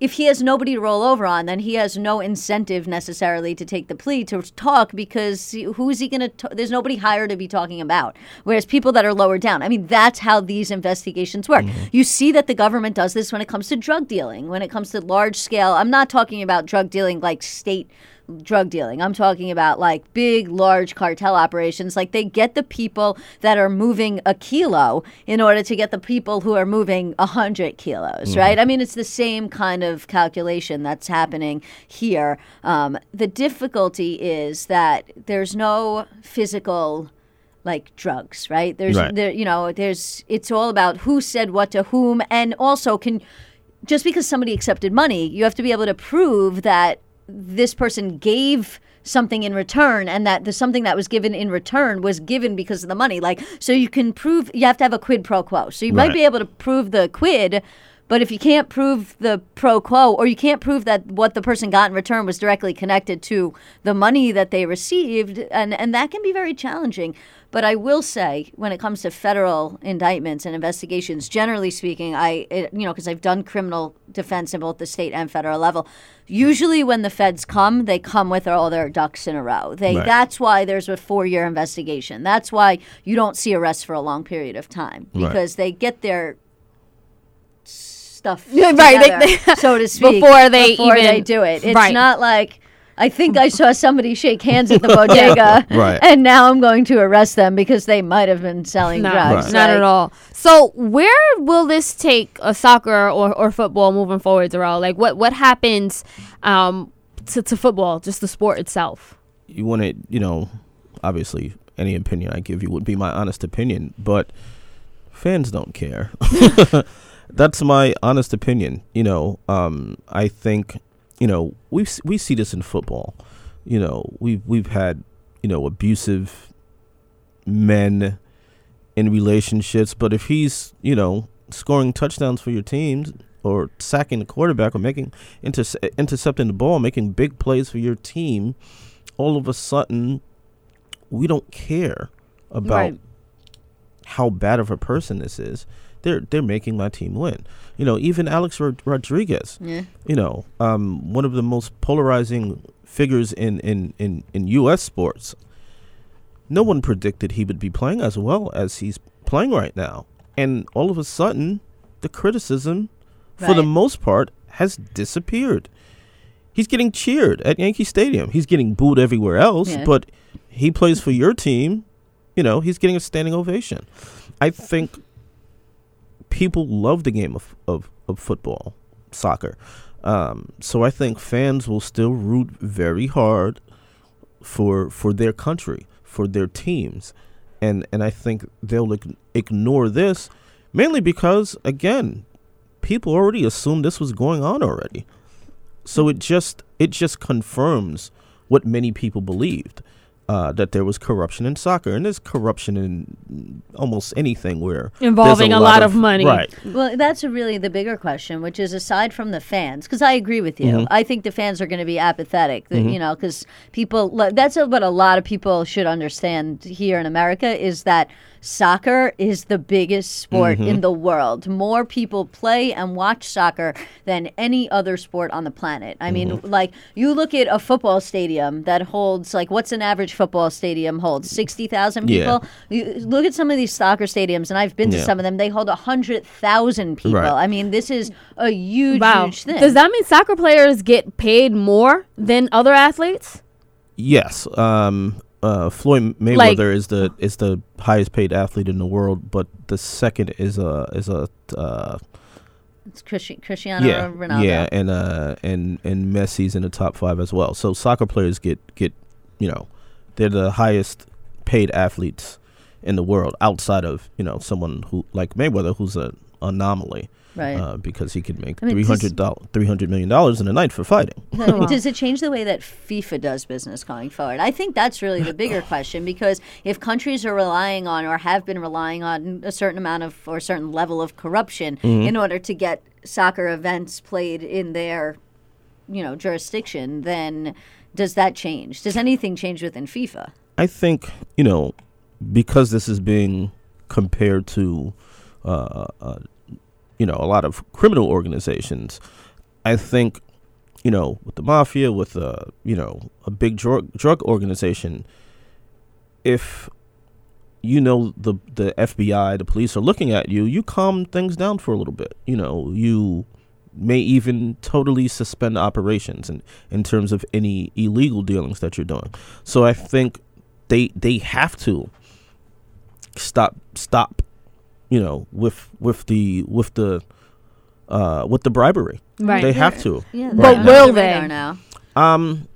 if 0.00 0.14
he 0.14 0.24
has 0.24 0.42
nobody 0.42 0.74
to 0.74 0.80
roll 0.80 1.02
over 1.02 1.26
on, 1.26 1.46
then 1.46 1.60
he 1.60 1.74
has 1.74 1.96
no 1.96 2.20
incentive 2.20 2.86
necessarily 2.86 3.54
to 3.54 3.64
take 3.64 3.88
the 3.88 3.94
plea 3.94 4.24
to 4.24 4.42
talk 4.42 4.92
because 4.92 5.52
who 5.52 5.90
is 5.90 5.98
he 5.98 6.08
going 6.08 6.30
to? 6.30 6.48
There's 6.52 6.70
nobody 6.70 6.96
higher 6.96 7.28
to 7.28 7.36
be 7.36 7.46
talking 7.46 7.80
about. 7.80 8.16
Whereas 8.44 8.64
people 8.64 8.92
that 8.92 9.04
are 9.04 9.14
lower 9.14 9.38
down, 9.38 9.62
I 9.62 9.68
mean, 9.68 9.86
that's 9.86 10.20
how 10.20 10.40
these 10.40 10.70
investigations 10.70 11.48
work. 11.48 11.64
Mm-hmm. 11.64 11.88
You 11.92 12.04
see 12.04 12.32
that 12.32 12.46
the 12.46 12.54
government 12.54 12.96
does 12.96 13.12
this 13.12 13.32
when 13.32 13.42
it 13.42 13.48
comes 13.48 13.68
to 13.68 13.76
drug 13.76 14.08
dealing, 14.08 14.48
when 14.48 14.62
it 14.62 14.70
comes 14.70 14.90
to 14.90 15.00
large 15.00 15.36
scale. 15.36 15.72
I'm 15.72 15.90
not 15.90 16.08
talking 16.08 16.42
about 16.42 16.66
drug 16.66 16.88
dealing 16.90 17.20
like 17.20 17.42
state 17.42 17.90
drug 18.38 18.70
dealing. 18.70 19.02
I'm 19.02 19.12
talking 19.12 19.50
about 19.50 19.78
like 19.78 20.12
big, 20.14 20.48
large 20.48 20.94
cartel 20.94 21.34
operations. 21.34 21.96
Like 21.96 22.12
they 22.12 22.24
get 22.24 22.54
the 22.54 22.62
people 22.62 23.18
that 23.40 23.58
are 23.58 23.68
moving 23.68 24.20
a 24.24 24.34
kilo 24.34 25.02
in 25.26 25.40
order 25.40 25.62
to 25.62 25.76
get 25.76 25.90
the 25.90 25.98
people 25.98 26.40
who 26.40 26.54
are 26.54 26.66
moving 26.66 27.14
a 27.18 27.26
hundred 27.26 27.78
kilos, 27.78 28.36
right? 28.36 28.58
I 28.58 28.64
mean, 28.64 28.80
it's 28.80 28.94
the 28.94 29.04
same 29.04 29.48
kind 29.48 29.82
of 29.82 30.06
calculation 30.06 30.82
that's 30.82 31.08
happening 31.08 31.62
here. 31.86 32.38
Um, 32.64 32.98
the 33.12 33.26
difficulty 33.26 34.14
is 34.14 34.66
that 34.66 35.10
there's 35.26 35.54
no 35.54 36.06
physical 36.22 37.10
like 37.64 37.94
drugs, 37.96 38.48
right? 38.48 38.76
There's 38.78 38.96
Right. 38.96 39.14
there 39.14 39.30
you 39.30 39.44
know, 39.44 39.70
there's 39.72 40.24
it's 40.28 40.50
all 40.50 40.70
about 40.70 40.98
who 40.98 41.20
said 41.20 41.50
what 41.50 41.70
to 41.72 41.82
whom 41.84 42.22
and 42.30 42.54
also 42.58 42.96
can 42.96 43.20
just 43.84 44.04
because 44.04 44.26
somebody 44.26 44.52
accepted 44.52 44.92
money, 44.92 45.26
you 45.26 45.44
have 45.44 45.54
to 45.54 45.62
be 45.62 45.72
able 45.72 45.86
to 45.86 45.94
prove 45.94 46.62
that 46.62 47.00
this 47.32 47.74
person 47.74 48.18
gave 48.18 48.80
something 49.02 49.42
in 49.42 49.54
return 49.54 50.08
and 50.08 50.26
that 50.26 50.44
the 50.44 50.52
something 50.52 50.82
that 50.82 50.94
was 50.94 51.08
given 51.08 51.34
in 51.34 51.50
return 51.50 52.02
was 52.02 52.20
given 52.20 52.54
because 52.54 52.82
of 52.82 52.88
the 52.88 52.94
money. 52.94 53.20
Like 53.20 53.40
so 53.58 53.72
you 53.72 53.88
can 53.88 54.12
prove 54.12 54.50
you 54.52 54.66
have 54.66 54.76
to 54.78 54.84
have 54.84 54.92
a 54.92 54.98
quid 54.98 55.24
pro 55.24 55.42
quo. 55.42 55.70
So 55.70 55.86
you 55.86 55.92
might 55.92 56.12
be 56.12 56.24
able 56.24 56.38
to 56.38 56.44
prove 56.44 56.90
the 56.90 57.08
quid 57.08 57.62
but 58.10 58.20
if 58.20 58.32
you 58.32 58.40
can't 58.40 58.68
prove 58.68 59.14
the 59.20 59.40
pro 59.54 59.80
quo, 59.80 60.12
or 60.12 60.26
you 60.26 60.34
can't 60.34 60.60
prove 60.60 60.84
that 60.84 61.06
what 61.06 61.34
the 61.34 61.40
person 61.40 61.70
got 61.70 61.90
in 61.90 61.94
return 61.94 62.26
was 62.26 62.40
directly 62.40 62.74
connected 62.74 63.22
to 63.22 63.54
the 63.84 63.94
money 63.94 64.32
that 64.32 64.50
they 64.50 64.66
received, 64.66 65.38
and, 65.38 65.72
and 65.72 65.94
that 65.94 66.10
can 66.10 66.20
be 66.20 66.32
very 66.32 66.52
challenging. 66.52 67.14
But 67.52 67.64
I 67.64 67.76
will 67.76 68.02
say, 68.02 68.50
when 68.56 68.72
it 68.72 68.78
comes 68.80 69.02
to 69.02 69.12
federal 69.12 69.78
indictments 69.80 70.44
and 70.44 70.56
investigations, 70.56 71.28
generally 71.28 71.70
speaking, 71.70 72.16
I 72.16 72.48
it, 72.50 72.72
you 72.72 72.80
know 72.80 72.92
because 72.92 73.06
I've 73.06 73.20
done 73.20 73.44
criminal 73.44 73.94
defense 74.10 74.54
in 74.54 74.60
both 74.60 74.78
the 74.78 74.86
state 74.86 75.12
and 75.12 75.30
federal 75.30 75.60
level. 75.60 75.86
Usually, 76.26 76.82
when 76.82 77.02
the 77.02 77.10
feds 77.10 77.44
come, 77.44 77.84
they 77.84 78.00
come 78.00 78.28
with 78.28 78.48
all 78.48 78.70
their 78.70 78.88
ducks 78.88 79.28
in 79.28 79.36
a 79.36 79.42
row. 79.42 79.76
They 79.76 79.94
Right. 79.94 80.04
that's 80.04 80.40
why 80.40 80.64
there's 80.64 80.88
a 80.88 80.96
four 80.96 81.26
year 81.26 81.46
investigation. 81.46 82.24
That's 82.24 82.50
why 82.50 82.78
you 83.04 83.14
don't 83.14 83.36
see 83.36 83.54
arrests 83.54 83.84
for 83.84 83.94
a 83.94 84.00
long 84.00 84.24
period 84.24 84.56
of 84.56 84.68
time 84.68 85.06
Right. 85.14 85.28
because 85.28 85.54
they 85.54 85.70
get 85.70 86.02
their 86.02 86.36
stuff 88.20 88.46
Yeah, 88.52 88.72
right, 88.72 88.98
they- 89.00 89.10
together, 89.10 89.26
they- 89.46 89.54
so 89.56 89.78
to 89.78 89.88
speak 89.96 90.20
before 90.22 90.48
they 90.50 90.72
before 90.76 90.96
even- 90.96 91.10
they 91.10 91.20
do 91.22 91.42
it. 91.42 91.64
It's 91.64 91.74
right. 91.74 91.92
not 91.94 92.20
like 92.20 92.60
I 92.98 93.08
think 93.08 93.38
I 93.38 93.48
saw 93.48 93.72
somebody 93.72 94.14
shake 94.14 94.42
hands 94.42 94.70
at 94.70 94.82
the 94.82 94.88
bodega, 94.98 95.66
Right. 95.74 95.98
and 96.02 96.22
now 96.22 96.50
I'm 96.50 96.60
going 96.60 96.84
to 96.84 96.98
arrest 96.98 97.34
them 97.34 97.54
because 97.54 97.86
they 97.86 98.02
might 98.02 98.28
have 98.28 98.42
been 98.42 98.66
selling 98.66 99.00
No, 99.00 99.10
drugs. 99.10 99.46
Right. 99.46 99.52
not 99.54 99.70
at 99.70 99.80
all. 99.82 100.12
So 100.34 100.72
where 100.74 101.22
will 101.38 101.64
this 101.66 101.94
take 101.94 102.36
a 102.42 102.52
soccer 102.52 103.08
or, 103.08 103.32
or 103.32 103.50
football 103.50 103.90
moving 103.92 104.18
forward, 104.18 104.50
Darrell? 104.50 104.80
Like 104.80 104.98
what 104.98 105.16
what 105.16 105.32
happens 105.32 106.04
um, 106.42 106.92
to, 107.32 107.40
to 107.42 107.56
football, 107.56 108.00
just 108.00 108.20
the 108.20 108.28
sport 108.28 108.58
itself? 108.58 109.16
you 109.46 109.64
want 109.64 109.82
to, 109.82 109.94
you 110.10 110.20
know, 110.20 110.48
obviously 111.02 111.54
any 111.78 111.94
opinion 111.96 112.32
I 112.34 112.40
give 112.40 112.62
you 112.62 112.68
would 112.70 112.84
be 112.84 112.94
my 112.96 113.10
honest 113.10 113.42
opinion, 113.42 113.94
but 113.98 114.30
fans 115.10 115.50
don't 115.50 115.72
care. 115.74 116.10
That's 117.32 117.62
my 117.62 117.94
honest 118.02 118.32
opinion. 118.32 118.82
You 118.94 119.02
know, 119.04 119.38
um, 119.48 119.96
I 120.08 120.28
think, 120.28 120.80
you 121.18 121.26
know, 121.26 121.54
we 121.70 121.86
we 122.04 122.18
see 122.18 122.34
this 122.34 122.52
in 122.54 122.62
football. 122.62 123.14
You 123.64 123.78
know, 123.78 124.04
we've 124.18 124.42
we've 124.46 124.68
had, 124.68 125.02
you 125.42 125.48
know, 125.48 125.66
abusive 125.66 126.52
men 127.46 128.18
in 128.96 129.10
relationships, 129.10 129.94
but 129.94 130.12
if 130.12 130.26
he's, 130.26 130.74
you 130.82 130.94
know, 130.94 131.28
scoring 131.50 131.92
touchdowns 131.92 132.40
for 132.40 132.50
your 132.50 132.62
teams 132.62 133.12
or 133.42 133.70
sacking 133.78 134.18
the 134.18 134.24
quarterback 134.24 134.74
or 134.74 134.78
making 134.78 135.12
inter- 135.42 135.64
intercepting 135.96 136.46
the 136.48 136.52
ball, 136.52 136.78
making 136.78 137.12
big 137.12 137.38
plays 137.38 137.70
for 137.70 137.78
your 137.78 137.94
team, 137.94 138.54
all 139.16 139.36
of 139.36 139.48
a 139.48 139.54
sudden 139.54 140.20
we 141.10 141.26
don't 141.26 141.50
care 141.50 142.10
about 142.50 142.74
Right. 142.74 143.00
how 144.06 144.30
bad 144.30 144.60
of 144.60 144.70
a 144.70 144.76
person 144.76 145.18
this 145.18 145.38
is. 145.38 145.66
They're 146.02 146.20
they're 146.20 146.42
making 146.42 146.76
my 146.76 146.88
team 146.88 147.14
win. 147.14 147.46
You 147.76 147.84
know, 147.84 147.98
even 147.98 148.28
Alex 148.28 148.58
Rod- 148.60 148.82
Rodriguez. 148.84 149.58
Yeah. 149.60 149.82
You 150.06 150.16
know, 150.16 150.44
um, 150.58 151.12
one 151.12 151.24
of 151.24 151.32
the 151.32 151.42
most 151.42 151.78
polarizing 151.80 152.62
figures 152.84 153.32
in, 153.32 153.60
in, 153.60 153.94
in, 153.98 154.24
in 154.34 154.46
U.S. 154.48 154.82
sports. 154.82 155.34
No 156.48 156.62
one 156.62 156.82
predicted 156.82 157.32
he 157.32 157.44
would 157.44 157.58
be 157.60 157.70
playing 157.70 158.00
as 158.00 158.18
well 158.18 158.50
as 158.54 158.78
he's 158.78 158.98
playing 159.24 159.52
right 159.52 159.74
now, 159.76 160.06
and 160.36 160.66
all 160.74 160.90
of 160.90 160.98
a 160.98 161.04
sudden, 161.04 161.60
the 162.00 162.08
criticism, 162.08 162.88
for 163.36 163.54
the 163.54 163.62
most 163.62 164.00
part, 164.00 164.30
has 164.48 164.76
disappeared. 164.76 165.68
He's 166.52 166.66
getting 166.66 166.90
cheered 166.90 167.40
at 167.42 167.58
Yankee 167.60 167.84
Stadium. 167.84 168.30
He's 168.32 168.46
getting 168.46 168.74
booed 168.74 168.98
everywhere 168.98 169.36
else, 169.36 169.70
Yeah. 169.70 169.84
but 169.84 170.06
he 170.48 170.72
plays 170.72 171.00
for 171.00 171.12
your 171.12 171.32
team. 171.32 171.84
You 172.34 172.42
know, 172.42 172.60
he's 172.60 172.78
getting 172.78 172.96
a 172.96 173.00
standing 173.00 173.32
ovation. 173.32 173.86
I 174.40 174.50
think 174.50 175.00
people 176.30 176.66
love 176.66 177.04
the 177.04 177.10
game 177.10 177.34
of, 177.34 177.54
of, 177.68 177.90
of 178.08 178.18
football, 178.18 178.74
soccer. 179.10 179.56
Um, 180.02 180.52
so 180.60 180.82
I 180.82 180.90
think 180.90 181.18
fans 181.18 181.68
will 181.68 181.80
still 181.80 182.12
root 182.12 182.50
very 182.60 183.06
hard 183.06 183.60
for 184.42 184.88
for 184.88 185.12
their 185.12 185.34
country, 185.34 185.86
for 186.02 186.26
their 186.26 186.46
teams, 186.46 187.12
and 187.60 187.86
and 187.92 188.02
I 188.02 188.08
think 188.08 188.48
they'll 188.62 188.92
ig- 188.94 189.16
ignore 189.34 189.90
this 189.90 190.30
mainly 190.72 191.00
because 191.00 191.56
again, 191.64 192.24
people 192.80 193.12
already 193.12 193.44
assumed 193.44 193.84
this 193.84 194.00
was 194.00 194.12
going 194.12 194.42
on 194.42 194.62
already. 194.62 195.06
So 195.84 196.08
it 196.08 196.18
just 196.18 196.62
it 196.78 196.90
just 196.90 197.20
confirms 197.20 198.10
what 198.48 198.64
many 198.64 198.92
people 198.92 199.20
believed 199.20 199.82
uh, 200.30 200.52
that 200.52 200.70
there 200.70 200.84
was 200.84 200.96
corruption 200.96 201.44
in 201.44 201.56
soccer, 201.56 201.90
and 201.90 202.04
there's 202.04 202.20
corruption 202.20 202.76
in 202.76 203.62
almost 203.74 204.14
anything 204.16 204.60
where 204.60 204.92
Involving 205.00 205.52
a 205.52 205.58
lot 205.58 205.82
of 205.82 205.96
money. 205.96 206.24
right? 206.24 206.54
Well, 206.66 206.96
that's 206.96 207.24
really 207.24 207.58
the 207.58 207.68
bigger 207.68 207.96
question, 207.96 208.40
which 208.40 208.60
is 208.60 208.72
aside 208.72 209.12
from 209.12 209.32
the 209.32 209.40
fans, 209.40 209.86
because 209.86 210.02
I 210.02 210.12
agree 210.12 210.40
with 210.40 210.60
you. 210.60 210.66
Mm-hmm. 210.66 210.86
I 210.88 211.02
think 211.02 211.24
the 211.24 211.32
fans 211.32 211.60
are 211.60 211.66
going 211.66 211.80
to 211.80 211.84
be 211.84 211.98
apathetic. 211.98 212.68
that, 212.68 212.80
You 212.80 213.00
know, 213.00 213.16
because 213.16 213.44
people, 213.72 214.08
that's 214.32 214.54
what 214.54 214.84
a 214.84 214.88
lot 214.90 215.18
of 215.18 215.24
people 215.24 215.64
should 215.64 215.86
understand 215.86 216.62
here 216.62 217.00
in 217.00 217.06
America 217.06 217.48
is 217.60 217.82
that 217.82 218.08
soccer 218.40 219.12
is 219.18 219.44
the 219.44 219.58
biggest 219.58 220.18
sport 220.20 220.58
Mm-hmm. 220.58 220.68
in 220.68 220.80
the 220.80 220.90
world. 220.90 221.46
More 221.46 221.84
people 221.84 222.24
play 222.26 222.72
and 222.72 222.96
watch 222.96 223.24
soccer 223.28 223.74
than 224.06 224.30
any 224.38 224.70
other 224.70 224.96
sport 224.96 225.30
on 225.32 225.44
the 225.44 225.50
planet. 225.50 225.96
I 226.00 226.10
mean, 226.10 226.30
Mm-hmm. 226.30 226.46
like 226.48 226.72
you 226.94 227.12
look 227.14 227.34
at 227.34 227.46
a 227.50 227.58
football 227.58 228.00
stadium 228.00 228.62
that 228.64 228.82
holds 228.82 229.34
like 229.34 229.50
what's 229.50 229.72
an 229.72 229.82
average 229.82 230.14
football 230.14 230.50
stadium 230.50 230.98
holds? 231.00 231.30
60,000 231.30 232.08
Yeah. 232.08 232.18
people. 232.38 232.48
You 232.70 232.94
look 233.06 233.24
at 233.24 233.34
some 233.34 233.50
of 233.50 233.56
these 233.56 233.72
soccer 233.72 234.04
stadiums 234.04 234.50
and 234.50 234.58
I've 234.58 234.74
been 234.76 234.90
to 234.90 234.96
Yeah. 234.96 235.04
some 235.04 235.18
of 235.18 235.24
them. 235.24 235.36
They 235.36 235.48
hold 235.48 235.68
100,000 235.68 236.96
people. 236.96 237.12
Right. 237.20 237.30
I 237.30 237.46
mean, 237.46 237.70
this 237.70 237.90
is 237.90 238.10
a 238.36 238.50
huge 238.50 239.00
Wow. 239.00 239.26
huge 239.26 239.44
thing. 239.44 239.58
Does 239.60 239.74
that 239.74 239.90
mean 239.90 240.04
soccer 240.04 240.36
players 240.36 240.82
get 240.82 241.16
paid 241.16 241.52
more 241.52 242.06
than 242.16 242.48
other 242.52 242.72
athletes? 242.72 243.42
Yes. 243.96 244.46
Um, 244.56 245.16
uh, 245.42 245.70
Floyd 245.70 246.18
Mayweather 246.18 246.36
Like- 246.36 246.58
is 246.76 246.86
the 246.88 247.12
is 247.18 247.36
the 247.36 247.60
highest 247.78 248.12
paid 248.12 248.32
athlete 248.32 248.68
in 248.68 248.78
the 248.78 248.86
world, 248.86 249.30
but 249.30 249.46
the 249.68 249.78
second 249.78 250.30
is 250.38 250.58
a 250.58 250.88
is 250.94 251.08
a 251.08 251.28
uh, 251.56 251.98
It's 252.86 253.02
Cristi- 253.02 253.40
Cristiano 253.42 253.86
yeah 253.86 254.10
Ronaldo. 254.10 254.44
yeah, 254.44 254.68
and 254.72 254.90
uh 254.90 255.36
and 255.42 255.78
and 255.84 256.14
Messi's 256.14 256.54
in 256.54 256.62
the 256.62 256.68
top 256.70 256.96
five 256.96 257.20
as 257.20 257.32
well. 257.32 257.54
So 257.54 257.72
soccer 257.72 258.06
players 258.06 258.38
get 258.38 258.58
get 258.74 258.92
you 259.38 259.48
know 259.48 259.66
they're 260.16 260.28
the 260.28 260.50
highest 260.52 261.06
paid 261.44 261.70
athletes 261.72 262.38
in 262.82 262.96
the 262.96 263.02
world 263.02 263.34
outside 263.40 263.84
of 263.84 264.08
you 264.16 264.24
know 264.24 264.38
someone 264.38 264.82
who 264.90 265.04
like 265.12 265.34
Mayweather 265.34 265.76
who's 265.76 265.96
a 265.96 266.14
anomaly. 266.42 267.08
Right. 267.36 267.54
Uh, 267.54 267.76
because 267.76 268.12
he 268.12 268.22
could 268.22 268.40
make 268.44 268.60
I 268.60 268.66
mean, 268.66 268.74
three 268.74 268.82
does- 268.82 268.88
hundred 268.88 269.14
dollars, 269.14 269.46
three 269.52 269.64
hundred 269.64 269.88
million 269.88 270.08
dollars 270.08 270.40
in 270.40 270.48
a 270.48 270.52
night 270.52 270.72
for 270.72 270.82
fighting. 270.82 271.14
Does 271.68 271.86
it 271.86 271.94
change 271.94 272.20
the 272.20 272.30
way 272.30 272.42
that 272.42 272.58
FIFA 272.60 273.20
does 273.20 273.44
business 273.44 273.84
going 273.84 274.10
forward? 274.10 274.40
I 274.40 274.50
think 274.50 274.74
that's 274.74 275.00
really 275.00 275.22
the 275.22 275.32
bigger 275.32 275.62
question 275.72 276.04
because 276.04 276.40
if 276.64 276.80
countries 276.80 277.24
are 277.24 277.32
relying 277.34 277.86
on 277.86 278.04
or 278.04 278.18
have 278.18 278.44
been 278.44 278.58
relying 278.58 279.04
on 279.04 279.42
a 279.44 279.52
certain 279.52 279.78
amount 279.78 280.02
of 280.02 280.16
or 280.26 280.38
a 280.38 280.40
certain 280.40 280.72
level 280.72 281.00
of 281.00 281.16
corruption 281.16 281.76
Mm-hmm. 281.76 282.02
in 282.08 282.16
order 282.16 282.38
to 282.40 282.52
get 282.52 282.82
soccer 283.04 283.48
events 283.48 284.00
played 284.00 284.42
in 284.42 284.72
their, 284.72 285.16
you 285.88 286.02
know, 286.02 286.16
jurisdiction, 286.16 287.02
then 287.02 287.54
does 287.94 288.14
that 288.14 288.34
change? 288.34 288.82
Does 288.82 288.96
anything 288.96 289.36
change 289.36 289.62
within 289.62 289.86
FIFA? 289.86 290.32
I 290.58 290.66
think 290.66 291.08
you 291.36 291.44
know 291.44 291.74
because 292.32 292.72
this 292.72 292.88
is 292.88 292.98
being 292.98 293.52
compared 293.88 294.48
to 294.48 294.92
uh, 295.44 295.86
uh, 296.00 296.18
you 296.98 297.06
know 297.06 297.16
a 297.18 297.26
lot 297.26 297.44
of 297.44 297.70
criminal 297.72 298.06
organizations. 298.06 299.00
I 299.64 299.76
think 299.76 300.20
you 300.84 300.90
know 300.90 301.18
with 301.24 301.34
the 301.34 301.42
mafia, 301.42 301.92
with 301.92 302.16
uh, 302.16 302.44
you 302.64 302.76
know 302.76 303.10
a 303.24 303.30
big 303.30 303.56
drug 303.56 303.92
drug 303.92 304.22
organization, 304.22 305.06
if 306.24 306.68
you 307.62 307.80
know 307.80 308.12
the 308.16 308.34
the 308.54 308.74
FBI, 308.78 309.38
the 309.38 309.44
police 309.44 309.76
are 309.76 309.80
looking 309.80 310.12
at 310.12 310.28
you, 310.28 310.44
you 310.44 310.62
calm 310.62 311.04
things 311.04 311.36
down 311.36 311.58
for 311.58 311.72
a 311.72 311.76
little 311.76 311.94
bit. 311.94 312.16
You 312.26 312.36
know 312.36 312.70
you 312.72 313.26
may 313.72 313.98
even 313.98 314.56
totally 314.62 315.06
suspend 315.08 315.56
operations 315.56 316.28
in, 316.28 316.42
in 316.70 316.82
terms 316.82 317.12
of 317.12 317.24
any 317.32 317.72
illegal 317.76 318.22
dealings 318.22 318.60
that 318.60 318.76
you're 318.76 318.84
doing. 318.84 319.14
So 319.44 319.64
I 319.64 319.72
think 319.72 320.20
they 320.68 320.88
they 320.96 321.18
have 321.18 321.56
to 321.58 321.90
stop 323.16 323.56
stop 323.74 324.22
you 324.90 325.00
know 325.00 325.26
with 325.32 325.68
with 325.80 326.06
the 326.06 326.44
with 326.46 326.74
the 326.74 327.00
uh 327.88 328.26
with 328.28 328.42
the 328.42 328.50
bribery. 328.50 329.00
Right. 329.18 329.42
They 329.42 329.52
have 329.52 329.80
to. 329.82 330.04
Yeah, 330.12 330.30
But 330.34 330.62
they're 330.62 330.64
will 330.64 330.92
they? 330.92 331.26
Now. 331.26 331.58
Um 331.96 332.46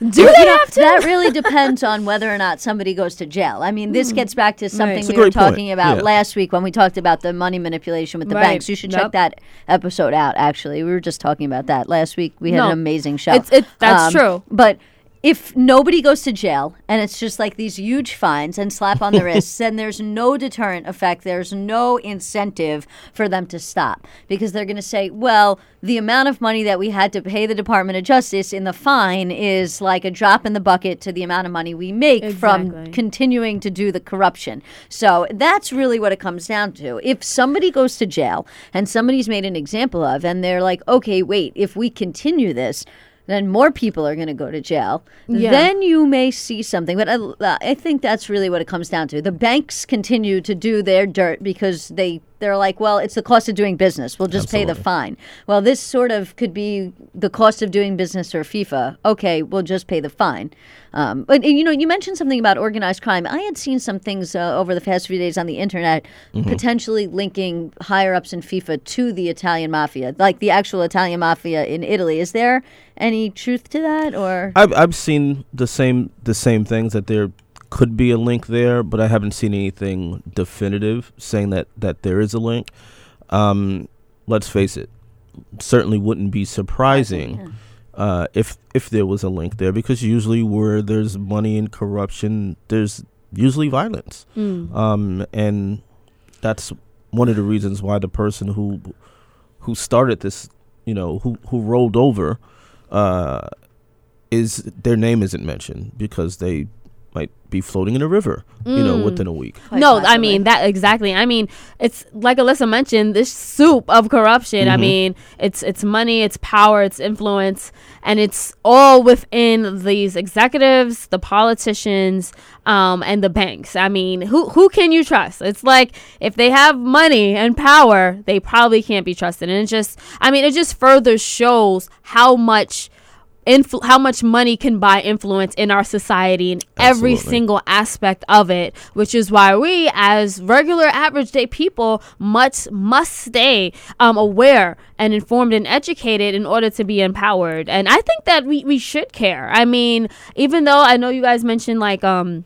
Do 0.00 0.22
You 0.22 0.26
they 0.26 0.44
know, 0.44 0.58
have 0.58 0.70
to? 0.72 0.80
That 0.80 1.04
really 1.04 1.30
depends 1.30 1.82
on 1.82 2.04
whether 2.04 2.32
or 2.32 2.36
not 2.36 2.60
somebody 2.60 2.94
goes 2.94 3.14
to 3.16 3.26
jail. 3.26 3.60
I 3.62 3.70
mean, 3.70 3.92
this 3.92 4.12
gets 4.12 4.34
back 4.34 4.56
to 4.58 4.68
something 4.68 4.98
It's 4.98 5.08
a 5.08 5.12
we 5.12 5.16
were 5.18 5.24
great 5.24 5.34
point. 5.34 5.50
talking 5.52 5.70
about 5.72 5.98
Yeah. 5.98 6.02
last 6.02 6.36
week 6.36 6.52
when 6.52 6.62
we 6.62 6.70
talked 6.70 6.98
about 6.98 7.20
the 7.22 7.32
money 7.32 7.58
manipulation 7.58 8.18
with 8.18 8.28
the 8.28 8.34
Right. 8.34 8.42
banks. 8.42 8.68
You 8.68 8.76
should 8.76 8.90
check 8.90 9.12
that 9.12 9.40
episode 9.68 10.12
out. 10.12 10.34
Actually, 10.36 10.82
we 10.82 10.90
were 10.90 11.00
just 11.00 11.20
talking 11.20 11.46
about 11.46 11.66
that 11.66 11.88
last 11.88 12.16
week. 12.16 12.34
We 12.40 12.50
had 12.52 12.58
No. 12.58 12.66
an 12.66 12.72
amazing 12.72 13.16
show. 13.18 13.32
It's- 13.34 13.50
it- 13.52 13.66
that's 13.78 14.12
true. 14.12 14.42
But 14.50 14.78
if 15.24 15.56
nobody 15.56 16.02
goes 16.02 16.20
to 16.20 16.32
jail 16.32 16.76
and 16.86 17.00
it's 17.00 17.18
just 17.18 17.38
like 17.38 17.56
these 17.56 17.78
huge 17.78 18.12
fines 18.12 18.58
and 18.58 18.70
slap 18.70 19.00
on 19.00 19.14
the 19.14 19.24
wrists, 19.24 19.56
then 19.56 19.76
there's 19.76 19.98
no 19.98 20.36
deterrent 20.36 20.86
effect. 20.86 21.24
There's 21.24 21.50
no 21.50 21.96
incentive 21.96 22.86
for 23.14 23.26
them 23.26 23.46
to 23.46 23.58
stop 23.58 24.06
because 24.28 24.52
they're 24.52 24.66
going 24.66 24.76
to 24.76 24.82
say, 24.82 25.08
well, 25.08 25.58
the 25.82 25.96
amount 25.96 26.28
of 26.28 26.42
money 26.42 26.62
that 26.64 26.78
we 26.78 26.90
had 26.90 27.10
to 27.14 27.22
pay 27.22 27.46
the 27.46 27.54
Department 27.54 27.96
of 27.96 28.04
Justice 28.04 28.52
in 28.52 28.64
the 28.64 28.74
fine 28.74 29.30
is 29.30 29.80
like 29.80 30.04
a 30.04 30.10
drop 30.10 30.44
in 30.44 30.52
the 30.52 30.60
bucket 30.60 31.00
to 31.00 31.10
the 31.10 31.22
amount 31.22 31.46
of 31.46 31.52
money 31.52 31.72
we 31.72 31.90
make 31.90 32.30
from 32.32 32.92
continuing 32.92 33.60
to 33.60 33.70
do 33.70 33.90
the 33.90 34.00
corruption. 34.00 34.62
So 34.90 35.26
that's 35.32 35.72
really 35.72 35.98
what 35.98 36.12
it 36.12 36.20
comes 36.20 36.46
down 36.46 36.72
to. 36.74 37.00
If 37.02 37.24
somebody 37.24 37.70
goes 37.70 37.96
to 37.96 38.04
jail 38.04 38.46
and 38.74 38.86
somebody's 38.86 39.28
made 39.28 39.46
an 39.46 39.56
example 39.56 40.04
of, 40.04 40.22
and 40.22 40.44
they're 40.44 40.62
like, 40.62 40.82
okay, 40.86 41.22
wait, 41.22 41.54
if 41.54 41.76
we 41.76 41.88
continue 41.88 42.52
this, 42.52 42.84
then 43.26 43.48
more 43.48 43.70
people 43.70 44.06
are 44.06 44.14
going 44.14 44.26
to 44.26 44.34
go 44.34 44.50
to 44.50 44.60
jail. 44.60 45.02
Yeah. 45.26 45.50
Then 45.50 45.82
you 45.82 46.06
may 46.06 46.30
see 46.30 46.62
something. 46.62 46.96
But 46.96 47.08
I, 47.08 47.56
I 47.60 47.74
think 47.74 48.02
that's 48.02 48.28
really 48.28 48.50
what 48.50 48.60
it 48.60 48.66
comes 48.66 48.88
down 48.88 49.08
to. 49.08 49.22
The 49.22 49.32
banks 49.32 49.86
continue 49.86 50.40
to 50.42 50.54
do 50.54 50.82
their 50.82 51.06
dirt 51.06 51.42
because 51.42 51.88
they 51.88 52.20
they're 52.44 52.58
like, 52.58 52.78
well, 52.78 52.98
it's 52.98 53.14
the 53.14 53.22
cost 53.22 53.48
of 53.48 53.54
doing 53.54 53.76
business. 53.76 54.18
We'll 54.18 54.28
just 54.28 54.50
pay 54.50 54.66
the 54.66 54.74
fine. 54.74 55.16
Well, 55.46 55.62
this 55.62 55.80
sort 55.80 56.10
of 56.10 56.36
could 56.36 56.52
be 56.52 56.92
the 57.14 57.30
cost 57.30 57.62
of 57.62 57.70
doing 57.70 57.96
business 57.96 58.34
or 58.34 58.42
FIFA. 58.42 58.98
Okay, 59.04 59.42
we'll 59.42 59.62
just 59.62 59.86
pay 59.86 59.98
the 59.98 60.10
fine. 60.10 60.52
Um, 60.92 61.24
but 61.24 61.42
you 61.42 61.64
know, 61.64 61.70
you 61.70 61.86
mentioned 61.88 62.18
something 62.18 62.38
about 62.38 62.58
organized 62.58 63.02
crime. 63.02 63.26
I 63.26 63.40
had 63.40 63.56
seen 63.56 63.80
some 63.80 63.98
things 63.98 64.36
uh, 64.36 64.58
over 64.58 64.74
the 64.74 64.80
past 64.80 65.08
few 65.08 65.18
days 65.18 65.38
on 65.38 65.46
the 65.46 65.56
internet, 65.56 66.06
potentially 66.34 67.06
linking 67.06 67.72
higher 67.80 68.14
ups 68.14 68.32
in 68.32 68.42
FIFA 68.42 68.84
to 68.84 69.12
the 69.12 69.30
Italian 69.30 69.70
mafia, 69.70 70.14
like 70.18 70.38
the 70.38 70.50
actual 70.50 70.82
Italian 70.82 71.20
mafia 71.20 71.64
in 71.64 71.82
Italy. 71.82 72.20
Is 72.20 72.32
there 72.32 72.62
any 72.96 73.30
truth 73.30 73.70
to 73.70 73.80
that, 73.80 74.14
or 74.14 74.52
I've 74.54 74.72
I've 74.72 74.94
seen 74.94 75.44
the 75.52 75.66
same 75.66 76.10
the 76.22 76.34
same 76.34 76.64
things 76.64 76.92
that 76.92 77.06
there 77.06 77.32
could 77.74 77.96
be 77.96 78.12
a 78.12 78.16
link 78.16 78.46
there, 78.46 78.84
but 78.84 79.00
I 79.00 79.08
haven't 79.08 79.32
seen 79.32 79.52
anything 79.52 80.22
definitive 80.32 81.12
saying 81.18 81.50
that 81.50 81.66
that 81.76 82.02
there 82.02 82.20
is 82.20 82.32
a 82.32 82.38
link. 82.38 82.70
Um, 83.30 83.88
let's 84.28 84.48
face 84.48 84.76
it, 84.76 84.88
certainly 85.58 85.98
wouldn't 85.98 86.30
be 86.30 86.44
surprising 86.44 87.52
uh, 87.94 88.28
if 88.32 88.56
if 88.74 88.88
there 88.90 89.04
was 89.04 89.24
a 89.24 89.28
link 89.28 89.56
there 89.56 89.72
because 89.72 90.04
usually 90.04 90.40
where 90.40 90.82
there's 90.82 91.18
money 91.18 91.58
and 91.58 91.72
corruption, 91.72 92.54
there's 92.68 93.04
usually 93.32 93.68
violence, 93.68 94.24
um, 94.72 95.26
and 95.32 95.82
that's 96.40 96.72
one 97.10 97.28
of 97.28 97.34
the 97.34 97.42
reasons 97.42 97.82
why 97.82 97.98
the 97.98 98.08
person 98.08 98.46
who 98.54 98.80
who 99.66 99.74
started 99.74 100.20
this, 100.20 100.48
you 100.84 100.94
know, 100.94 101.18
who 101.24 101.38
who 101.48 101.60
rolled 101.60 101.96
over, 101.96 102.38
uh, 102.92 103.48
is 104.30 104.62
their 104.84 104.96
name 104.96 105.24
isn't 105.24 105.44
mentioned 105.44 105.90
because 105.98 106.36
they 106.36 106.68
be 107.54 107.60
floating 107.60 107.94
in 107.94 108.02
a 108.02 108.08
river, 108.08 108.44
you 108.66 108.82
know, 108.82 109.02
within 109.02 109.26
a 109.26 109.32
week. 109.32 109.56
Quite 109.68 109.78
no, 109.78 109.98
I 109.98 110.18
mean 110.18 110.44
that 110.44 110.68
exactly. 110.68 111.14
I 111.14 111.24
mean, 111.24 111.48
it's 111.78 112.04
like 112.12 112.38
Ilyssa 112.38 112.68
mentioned, 112.68 113.14
this 113.14 113.32
soup 113.32 113.88
of 113.88 114.08
corruption. 114.08 114.66
Mm-hmm. 114.66 114.70
I 114.70 114.76
mean, 114.76 115.14
it's 115.38 115.62
it's 115.62 115.84
money, 115.84 116.22
it's 116.22 116.36
power, 116.42 116.82
it's 116.82 117.00
influence, 117.00 117.72
and 118.02 118.18
it's 118.18 118.52
all 118.64 119.02
within 119.02 119.84
these 119.84 120.16
executives, 120.16 121.06
the 121.06 121.18
politicians, 121.18 122.32
um, 122.66 123.02
and 123.04 123.22
the 123.22 123.30
banks. 123.30 123.76
I 123.76 123.88
mean, 123.88 124.20
who 124.22 124.48
who 124.50 124.68
can 124.68 124.90
you 124.90 125.04
trust? 125.04 125.40
It's 125.40 125.62
like 125.62 125.94
if 126.20 126.34
they 126.34 126.50
have 126.50 126.76
money 126.76 127.36
and 127.36 127.56
power, 127.56 128.18
they 128.26 128.40
probably 128.40 128.82
can't 128.82 129.06
be 129.06 129.14
trusted. 129.14 129.48
And 129.48 129.62
it 129.62 129.66
just, 129.66 129.98
I 130.20 130.30
mean, 130.32 130.44
it 130.44 130.54
just 130.54 130.78
further 130.78 131.16
shows 131.16 131.88
how 132.02 132.36
much. 132.36 132.90
Influ- 133.46 133.84
how 133.84 133.98
much 133.98 134.22
money 134.22 134.56
can 134.56 134.78
buy 134.78 135.00
influence 135.02 135.54
in 135.54 135.70
our 135.70 135.84
society 135.84 136.52
in 136.52 136.60
every 136.78 137.14
single 137.16 137.60
aspect 137.66 138.24
of 138.28 138.50
it, 138.50 138.74
which 138.94 139.14
is 139.14 139.30
why 139.30 139.54
we, 139.56 139.90
as 139.92 140.40
regular 140.42 140.86
average 140.86 141.30
day 141.30 141.46
people, 141.46 142.02
must 142.18 142.70
must 142.72 143.12
stay 143.12 143.72
um, 144.00 144.16
aware 144.16 144.76
and 144.98 145.12
informed 145.12 145.52
and 145.52 145.66
educated 145.66 146.34
in 146.34 146.46
order 146.46 146.70
to 146.70 146.84
be 146.84 147.00
empowered. 147.00 147.68
And 147.68 147.88
I 147.88 148.00
think 148.00 148.24
that 148.24 148.46
we, 148.46 148.64
we 148.64 148.78
should 148.78 149.12
care. 149.12 149.50
I 149.52 149.64
mean, 149.64 150.08
even 150.36 150.64
though 150.64 150.82
I 150.82 150.96
know 150.96 151.10
you 151.10 151.22
guys 151.22 151.44
mentioned 151.44 151.80
like 151.80 152.02
um 152.02 152.44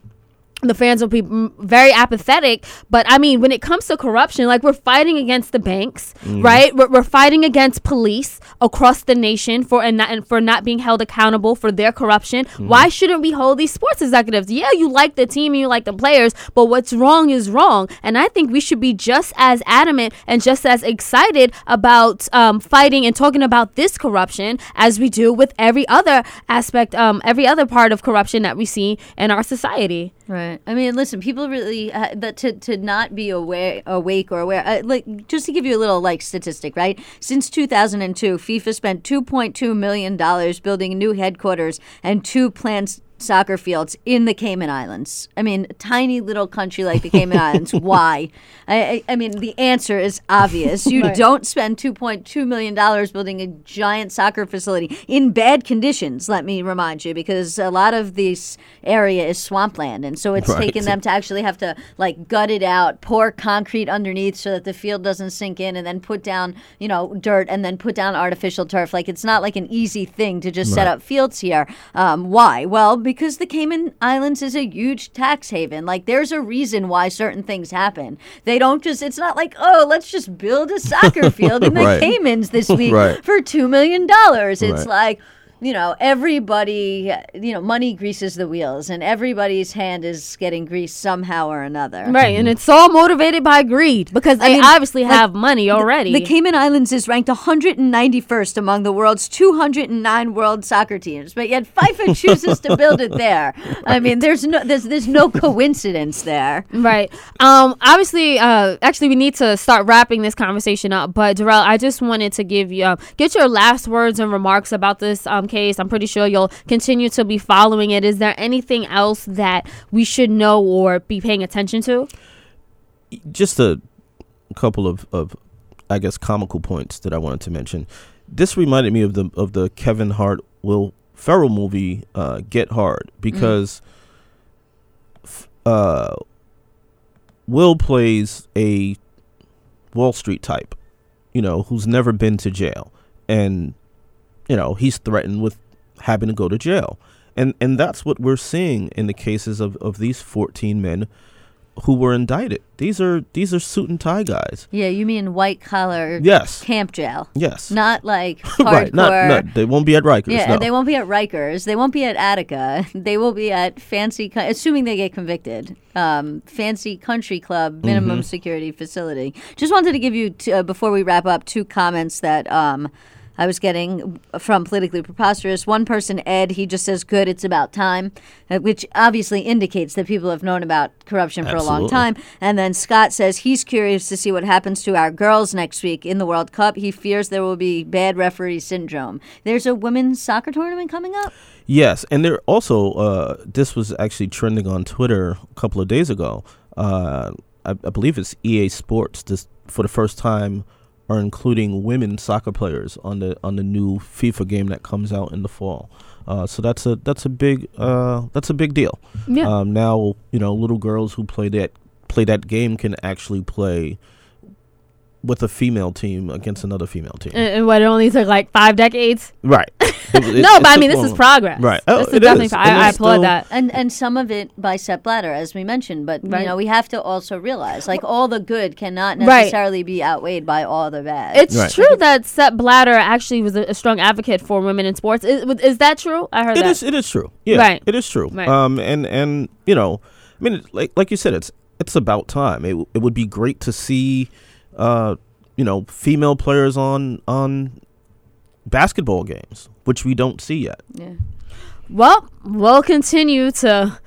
the 0.63 0.75
fans 0.75 1.01
will 1.01 1.09
be 1.09 1.23
mm, 1.23 1.53
very 1.59 1.93
apathetic 1.93 2.65
but 2.91 3.07
i 3.09 3.19
mean 3.19 3.41
when 3.41 3.53
it 3.53 3.63
comes 3.63 3.87
to 3.87 3.97
corruption 3.97 4.47
like 4.47 4.63
we're 4.63 4.73
fighting 4.73 5.17
against 5.19 5.53
the 5.53 5.59
banks 5.59 6.15
right? 6.43 6.75
We're, 6.75 6.89
we're 6.89 7.03
fighting 7.03 7.45
against 7.45 7.83
police 7.85 8.41
across 8.61 9.03
the 9.05 9.15
nation 9.15 9.63
for 9.63 9.83
and 9.83 9.97
not 9.97 10.11
and 10.11 10.27
for 10.27 10.41
not 10.41 10.65
being 10.65 10.79
held 10.79 11.03
accountable 11.03 11.55
for 11.55 11.71
their 11.71 11.93
corruption. 11.93 12.47
Why 12.57 12.89
shouldn't 12.89 13.23
we 13.23 13.31
hold 13.33 13.59
these 13.59 13.73
sports 13.73 14.03
executives? 14.03 14.51
Yeah 14.51 14.71
you 14.73 14.91
like 14.91 15.15
the 15.15 15.27
team 15.27 15.53
and 15.53 15.61
you 15.61 15.69
like 15.69 15.85
the 15.85 15.93
players 15.93 16.35
but 16.55 16.67
what's 16.67 16.93
wrong 16.93 17.31
is 17.31 17.51
wrong. 17.51 17.89
And 18.03 18.17
i 18.19 18.29
think 18.29 18.51
we 18.51 18.61
should 18.61 18.81
be 18.81 18.95
just 18.95 19.33
as 19.37 19.63
adamant 19.67 20.15
and 20.27 20.43
just 20.43 20.67
as 20.67 20.83
excited 20.83 21.53
about 21.67 22.29
um, 22.33 22.61
fighting 22.61 23.07
and 23.07 23.15
talking 23.15 23.43
about 23.43 23.77
this 23.77 23.97
corruption 23.99 24.59
as 24.75 24.99
we 24.99 25.09
do 25.09 25.33
with 25.33 25.53
every 25.59 25.87
other 25.89 26.23
aspect 26.49 26.95
um, 26.95 27.21
every 27.25 27.47
other 27.47 27.67
part 27.67 27.93
of 27.93 28.03
corruption 28.03 28.43
that 28.43 28.57
we 28.57 28.65
see 28.65 28.99
in 29.17 29.31
our 29.31 29.43
society 29.43 30.13
Right. 30.29 30.61
I 30.67 30.75
mean, 30.75 30.95
listen, 30.95 31.21
people 31.21 31.49
really 31.49 31.91
uh, 31.91 32.09
that 32.15 32.37
to 32.39 32.53
to 32.53 32.77
not 32.77 33.15
be 33.15 33.31
aware, 33.31 33.83
awake 33.87 34.31
or 34.31 34.41
aware. 34.41 34.63
Uh, 34.67 34.83
like 34.85 35.27
just 35.27 35.47
to 35.47 35.53
give 35.53 35.65
you 35.65 35.75
a 35.75 35.81
little 35.81 36.03
like 36.03 36.21
statistic, 36.21 36.77
right? 36.77 37.01
Since 37.19 37.49
2002, 37.49 38.37
FIFA 38.37 38.75
spent 38.75 39.05
2.2 39.05 39.75
million 39.75 40.19
dollars 40.19 40.61
building 40.61 40.99
new 40.99 41.13
headquarters 41.13 41.81
and 42.03 42.23
two 42.23 42.51
planned 42.51 43.01
soccer 43.19 43.57
fields 43.59 43.97
in 44.07 44.25
the 44.25 44.35
Cayman 44.35 44.71
Islands. 44.71 45.29
I 45.37 45.43
mean, 45.43 45.67
a 45.71 45.75
tiny 45.75 46.21
little 46.21 46.47
country 46.47 46.85
like 46.85 47.03
the 47.03 47.11
Cayman 47.11 47.39
Islands. 47.39 47.73
Why? 47.75 48.31
I, 48.67 48.81
I, 48.83 49.03
I 49.11 49.17
mean, 49.17 49.33
the 49.41 49.59
answer 49.59 49.99
is 49.99 50.21
obvious. 50.29 50.87
You 50.87 51.03
Right. 51.03 51.17
don't 51.17 51.47
spend 51.47 51.77
2.2 51.79 52.47
million 52.47 52.75
dollars 52.75 53.13
building 53.13 53.41
a 53.41 53.47
giant 53.47 54.13
soccer 54.13 54.47
facility 54.47 54.97
in 55.07 55.33
bad 55.33 55.65
conditions. 55.65 56.29
Let 56.29 56.45
me 56.45 56.63
remind 56.63 57.05
you, 57.05 57.15
because 57.15 57.59
a 57.59 57.71
lot 57.71 57.95
of 57.95 58.15
this 58.15 58.57
area 58.85 59.27
is 59.27 59.39
swampland, 59.39 60.05
and 60.05 60.19
so 60.19 60.35
it's 60.35 60.49
Right. 60.49 60.63
taken 60.65 60.85
them 60.85 61.01
to 61.03 61.11
actually 61.11 61.43
have 61.43 61.59
to 61.59 61.75
like 61.99 62.29
gut 62.29 62.51
it 62.51 62.63
out, 62.63 63.01
pour 63.01 63.31
concrete 63.33 63.89
underneath 63.89 64.37
so 64.37 64.51
that 64.53 64.65
the 64.65 64.73
field 64.73 65.03
doesn't 65.03 65.31
sink 65.31 65.61
in, 65.61 65.77
and 65.77 65.87
then 65.87 66.01
put 66.01 66.23
down 66.23 66.55
you 66.79 66.89
know 66.89 67.15
dirt, 67.15 67.47
and 67.51 67.65
then 67.65 67.77
put 67.79 67.95
down 67.95 68.15
artificial 68.15 68.67
turf. 68.67 68.93
Like 68.93 69.09
it's 69.09 69.25
not 69.25 69.43
like 69.43 69.57
an 69.57 69.67
easy 69.71 70.05
thing 70.05 70.41
to 70.41 70.51
just 70.51 70.73
set 70.75 70.87
up 70.87 71.03
fields 71.03 71.41
here. 71.41 71.67
Um, 71.95 72.31
why? 72.31 72.65
Well, 72.65 72.97
because 73.13 73.39
the 73.39 73.47
Cayman 73.47 73.95
Islands 74.03 74.43
is 74.43 74.55
a 74.55 74.67
huge 74.69 75.13
tax 75.15 75.49
haven. 75.49 75.87
Like 75.87 76.05
there's 76.05 76.31
a 76.31 76.41
reason 76.43 76.89
why 76.89 77.09
certain 77.09 77.43
things 77.43 77.71
happen. 77.71 78.19
They 78.45 78.59
don't 78.59 78.83
just. 78.83 79.03
It's 79.03 79.17
not 79.19 79.35
like 79.35 79.55
oh, 79.59 79.87
let's 79.89 80.11
just 80.11 80.37
build 80.37 80.71
a 80.71 80.79
soccer 80.79 81.31
field 81.31 81.65
in 81.65 81.73
the 81.75 81.81
Right. 81.85 82.01
Caymans 82.01 82.51
this 82.51 82.69
week 82.69 82.93
Right. 82.93 83.25
for 83.25 83.41
two 83.41 83.67
million 83.67 84.07
dollars. 84.07 84.61
It's 84.63 84.81
Right. 84.85 84.87
like. 84.87 85.21
You 85.61 85.73
know, 85.73 85.97
everybody, 85.99 87.13
you 87.35 87.53
know, 87.53 87.61
money 87.61 87.93
greases 87.93 88.37
the 88.37 88.47
wheels, 88.47 88.89
and 88.91 89.03
everybody's 89.03 89.73
hand 89.73 90.05
is 90.05 90.37
getting 90.37 90.65
greased 90.67 90.97
somehow 90.99 91.49
or 91.49 91.63
another. 91.63 92.07
Right, 92.09 92.37
and 92.37 92.47
it's 92.47 92.69
all 92.69 92.91
motivated 92.91 93.43
by 93.43 93.65
greed 93.65 94.13
because 94.13 94.39
they 94.39 94.55
mean, 94.55 94.65
obviously 94.65 95.03
like, 95.03 95.13
have 95.13 95.35
money 95.35 95.69
already. 95.69 96.13
The 96.13 96.21
Cayman 96.21 96.55
Islands 96.55 96.93
is 96.93 97.09
ranked 97.09 97.29
191st 97.29 98.57
among 98.57 98.85
the 98.85 98.93
world's 98.93 99.29
209 99.29 100.33
world 100.33 100.65
soccer 100.65 100.99
teams, 100.99 101.35
but 101.35 101.49
yet 101.49 101.65
FIFA 101.75 102.17
chooses 102.21 102.61
to 102.61 102.77
build 102.77 103.01
it 103.01 103.13
there. 103.13 103.53
I 103.85 103.99
mean, 103.99 104.21
there's 104.21 104.45
no 104.47 104.63
there's 104.63 104.85
there's 104.85 105.09
no 105.09 105.29
coincidence 105.29 106.23
there. 106.23 106.67
Right. 106.73 107.13
Um. 107.41 107.75
Obviously, 107.81 108.39
uh, 108.39 108.77
actually, 108.81 109.09
we 109.09 109.17
need 109.17 109.35
to 109.37 109.57
start 109.57 109.87
wrapping 109.87 110.23
this 110.23 110.37
conversation 110.37 110.93
up. 110.93 111.15
But 111.15 111.37
Darrell, 111.37 111.63
I 111.63 111.79
just 111.79 112.01
wanted 112.01 112.33
to 112.35 112.45
give 112.45 112.71
you 112.71 112.85
uh, 112.85 112.97
get 113.17 113.35
your 113.35 113.49
last 113.49 113.89
words 113.89 114.21
and 114.21 114.31
remarks 114.31 114.71
about 114.71 115.01
this 115.01 115.27
um 115.27 115.48
case. 115.49 115.79
I'm 115.79 115.89
pretty 115.89 116.07
sure 116.07 116.27
you'll 116.27 116.53
continue 116.69 117.09
to 117.11 117.25
be 117.25 117.39
following 117.39 117.91
it. 117.91 118.05
Is 118.05 118.19
there 118.19 118.35
anything 118.39 118.87
else 118.87 119.25
that 119.25 119.69
we 119.91 120.05
should 120.05 120.31
know 120.31 120.63
or 120.63 121.01
be 121.01 121.21
paying 121.21 121.43
attention 121.43 121.83
to? 121.83 122.09
just 123.31 123.59
a 123.59 123.81
couple 124.55 124.87
of, 124.87 125.07
of 125.13 125.37
I 125.89 125.99
guess 125.99 126.19
comical 126.19 126.61
points 126.61 126.99
that 127.01 127.13
I 127.13 127.19
wanted 127.19 127.41
to 127.43 127.51
mention. 127.51 127.87
This 128.29 128.57
reminded 128.57 128.93
me 128.93 129.03
of 129.03 129.15
the 129.15 129.31
of 129.35 129.53
the 129.53 129.71
Kevin 129.71 130.11
Hart 130.11 130.41
Will 130.63 130.93
Ferrell 131.15 131.49
movie 131.49 132.05
uh, 132.15 132.43
Get 132.49 132.73
Hard 132.73 133.11
because 133.21 133.81
f- 135.25 135.49
uh, 135.65 136.17
Will 137.47 137.77
plays 137.77 138.49
a 138.55 138.97
Wall 139.95 140.13
Street 140.13 140.43
type, 140.43 140.75
you 141.33 141.41
know, 141.41 141.63
who's 141.63 141.87
never 141.87 142.13
been 142.13 142.37
to 142.39 142.51
jail, 142.51 142.93
and 143.27 143.73
you 144.49 144.57
know 144.57 144.75
he's 144.75 144.99
threatened 144.99 145.43
with 145.43 145.59
having 146.03 146.29
to 146.29 146.35
go 146.35 146.49
to 146.49 146.59
jail, 146.59 146.99
and 147.37 147.55
and 147.61 147.79
that's 147.79 148.05
what 148.05 148.19
we're 148.21 148.37
seeing 148.37 148.89
in 148.89 149.07
the 149.07 149.15
cases 149.15 149.61
of 149.61 149.77
of 149.77 149.99
these 149.99 150.21
fourteen 150.23 150.81
men 150.83 151.07
who 151.85 151.95
were 151.95 152.13
indicted. 152.13 152.61
These 152.79 153.01
are 153.01 153.25
these 153.35 153.55
are 153.55 153.61
suit 153.61 153.89
and 153.89 154.01
tie 154.01 154.25
guys. 154.25 154.67
Yeah, 154.73 154.89
you 154.89 155.07
mean 155.07 155.33
white 155.33 155.61
collar 155.61 156.19
Yes. 156.21 156.61
camp 156.63 156.91
jail, 156.91 157.29
Yes. 157.35 157.71
not 157.71 158.05
like 158.05 158.41
hardcore. 158.41 158.65
right. 158.73 158.95
Not, 158.95 159.29
not 159.29 159.55
they 159.55 159.65
won't 159.65 159.87
be 159.87 159.95
at 159.95 160.03
Rikers. 160.03 160.33
Yeah, 160.33 160.47
no. 160.47 160.59
they 160.59 160.73
won't 160.73 160.87
be 160.89 160.97
at 160.97 161.07
Rikers. 161.07 161.67
They 161.67 161.77
won't 161.77 161.93
be 161.93 162.05
at 162.05 162.17
Attica. 162.17 162.85
They 162.95 163.17
will 163.17 163.33
be 163.33 163.53
at 163.53 163.79
fancy, 163.81 164.31
assuming 164.35 164.85
they 164.85 164.97
get 164.97 165.13
convicted. 165.13 165.77
Um, 165.95 166.41
fancy 166.47 166.97
country 166.97 167.39
club 167.39 167.85
minimum 167.85 168.23
security 168.25 168.73
facility. 168.73 169.33
Just 169.57 169.73
wanted 169.73 169.93
to 169.93 169.99
give 170.01 170.15
you 170.17 170.31
t- 170.31 170.53
uh, 170.53 170.65
before 170.65 170.91
we 170.91 171.05
wrap 171.05 171.27
up 171.27 171.45
two 171.45 171.65
comments 171.65 172.19
that 172.21 172.51
um, 172.51 172.91
I 173.39 173.47
was 173.47 173.59
getting 173.59 174.21
from 174.39 174.65
politically 174.65 175.01
preposterous. 175.01 175.67
One 175.67 175.85
person, 175.85 176.21
Ed, 176.27 176.53
he 176.53 176.67
just 176.67 176.85
says, 176.85 177.05
"Good, 177.05 177.29
it's 177.29 177.45
about 177.45 177.73
time," 177.73 178.13
uh, 178.51 178.59
which 178.59 178.85
obviously 178.95 179.43
indicates 179.43 179.95
that 179.95 180.07
people 180.07 180.31
have 180.31 180.43
known 180.43 180.63
about 180.63 180.91
corruption 181.07 181.47
for 181.47 181.57
a 181.57 181.63
long 181.63 181.89
time. 181.89 182.17
And 182.41 182.59
then 182.59 182.75
Scott 182.75 183.13
says 183.13 183.39
he's 183.39 183.65
curious 183.65 184.09
to 184.09 184.17
see 184.17 184.33
what 184.33 184.45
happens 184.45 184.83
to 184.83 184.97
our 184.97 185.11
girls 185.11 185.55
next 185.55 185.83
week 185.83 186.05
in 186.05 186.19
the 186.19 186.27
World 186.27 186.53
Cup. 186.53 186.77
He 186.77 186.91
fears 186.91 187.29
there 187.29 187.43
will 187.43 187.57
be 187.57 187.85
bad 187.85 188.17
referee 188.17 188.61
syndrome. 188.61 189.21
There's 189.45 189.67
a 189.67 189.75
women's 189.75 190.21
soccer 190.21 190.51
tournament 190.51 190.91
coming 190.91 191.15
up. 191.15 191.33
Yes, 191.67 192.05
and 192.11 192.25
there 192.25 192.41
also 192.47 192.93
uh, 192.93 193.37
this 193.45 193.77
was 193.77 193.95
actually 193.99 194.29
trending 194.29 194.67
on 194.67 194.85
Twitter 194.85 195.39
a 195.51 195.55
couple 195.55 195.81
of 195.81 195.87
days 195.87 196.11
ago. 196.11 196.43
Uh, 196.77 197.33
I, 197.65 197.71
I 197.71 197.91
believe 197.91 198.19
it's 198.19 198.35
EA 198.43 198.69
Sports. 198.69 199.23
This 199.23 199.47
for 199.67 199.83
the 199.83 199.89
first 199.89 200.19
time 200.19 200.65
are 201.09 201.19
including 201.19 201.83
women 201.83 202.19
soccer 202.19 202.53
players 202.53 202.99
on 203.03 203.21
the 203.21 203.37
on 203.43 203.57
the 203.57 203.63
new 203.63 203.99
FIFA 203.99 204.47
game 204.47 204.67
that 204.69 204.83
comes 204.83 205.13
out 205.13 205.33
in 205.33 205.43
the 205.43 205.49
fall. 205.49 205.91
Uh, 206.27 206.47
so 206.47 206.61
that's 206.61 206.85
a 206.85 206.97
that's 206.97 207.25
a 207.25 207.29
big 207.31 207.69
uh, 207.79 208.27
that's 208.33 208.51
a 208.51 208.55
big 208.55 208.75
deal. 208.75 208.99
Yeah. 209.27 209.49
Um, 209.49 209.73
now 209.73 210.15
you 210.31 210.39
know 210.39 210.55
little 210.55 210.79
girls 210.79 211.15
who 211.15 211.25
play 211.25 211.49
that 211.51 211.73
play 212.09 212.25
that 212.25 212.47
game 212.47 212.77
can 212.77 212.95
actually 213.03 213.43
play 213.43 213.99
with 215.25 215.43
a 215.43 215.49
female 215.49 215.91
team 215.93 216.31
against 216.31 216.63
another 216.65 216.87
female 216.87 217.17
team. 217.19 217.33
and, 217.35 217.49
and 217.55 217.67
what 217.67 217.83
it 217.83 217.87
only 217.87 218.09
took 218.11 218.27
like 218.29 218.51
five 218.53 218.77
decades. 218.77 219.33
right. 219.43 219.71
It- 220.15 220.25
it- 220.25 220.41
no, 220.41 220.59
but 220.61 220.69
I 220.69 220.79
mean 220.79 220.89
this 220.89 221.05
is 221.05 221.13
progress. 221.13 221.61
Right. 221.61 221.83
Oh, 221.87 221.99
this 221.99 222.09
is 222.09 222.15
it 222.15 222.21
definitely. 222.21 222.47
is. 222.47 222.53
pro- 222.53 222.61
I, 222.63 222.87
I 222.87 222.89
applaud 222.89 223.19
that. 223.25 223.47
And 223.51 223.71
and 223.75 223.93
some 223.93 224.17
of 224.17 224.31
it 224.31 224.51
by 224.57 224.77
Sepp 224.77 225.03
Blatter, 225.03 225.31
as 225.31 225.53
we 225.53 225.65
mentioned. 225.65 226.07
But 226.07 226.23
Right. 226.25 226.41
you 226.41 226.47
know, 226.47 226.57
we 226.57 226.65
have 226.65 226.89
to 226.89 227.03
also 227.03 227.37
realize, 227.37 227.87
like, 227.87 228.01
all 228.03 228.27
the 228.27 228.41
good 228.41 228.75
cannot 228.75 229.19
Right. 229.19 229.27
necessarily 229.27 229.83
be 229.83 230.03
outweighed 230.03 230.47
by 230.47 230.65
all 230.65 230.91
the 230.91 231.03
bad. 231.03 231.37
It's 231.37 231.55
Right. 231.55 231.71
true 231.71 231.95
that 231.99 232.25
Sepp 232.25 232.55
Blatter 232.57 232.95
actually 232.95 233.43
was 233.43 233.55
a, 233.55 233.65
a 233.65 233.75
strong 233.75 234.01
advocate 234.01 234.41
for 234.41 234.63
women 234.63 234.87
in 234.87 234.95
sports. 234.95 235.25
Is, 235.27 235.45
is 235.61 235.77
that 235.77 235.99
true? 235.99 236.27
I 236.33 236.43
heard 236.45 236.57
It 236.57 236.63
that. 236.63 236.71
is. 236.71 236.83
It 236.83 236.95
is 236.95 237.07
true. 237.11 237.31
Yeah, 237.45 237.59
Right. 237.59 237.83
It 237.85 237.95
is 237.95 238.09
true. 238.09 238.31
Right. 238.33 238.49
Um, 238.49 238.79
and 238.79 239.05
and 239.05 239.51
you 239.67 239.75
know, 239.75 240.01
I 240.41 240.45
mean, 240.45 240.63
like 240.73 240.93
like 240.97 241.11
you 241.11 241.19
said, 241.19 241.35
it's 241.35 241.51
it's 241.81 241.95
about 241.95 242.29
time. 242.29 242.65
It 242.65 242.77
it 242.95 243.03
would 243.03 243.15
be 243.15 243.27
great 243.27 243.61
to 243.61 243.73
see, 243.73 244.31
uh, 244.79 245.17
you 245.57 245.65
know, 245.65 245.85
female 245.89 246.37
players 246.37 246.77
on 246.77 247.21
on 247.27 247.81
basketball 248.67 249.25
games, 249.25 249.69
which 249.85 250.05
we 250.05 250.15
don't 250.15 250.41
see 250.41 250.59
yet. 250.59 250.83
yeah. 250.93 251.15
Well, 251.91 252.29
we'll 252.45 252.83
continue 252.83 253.51
to 253.53 253.99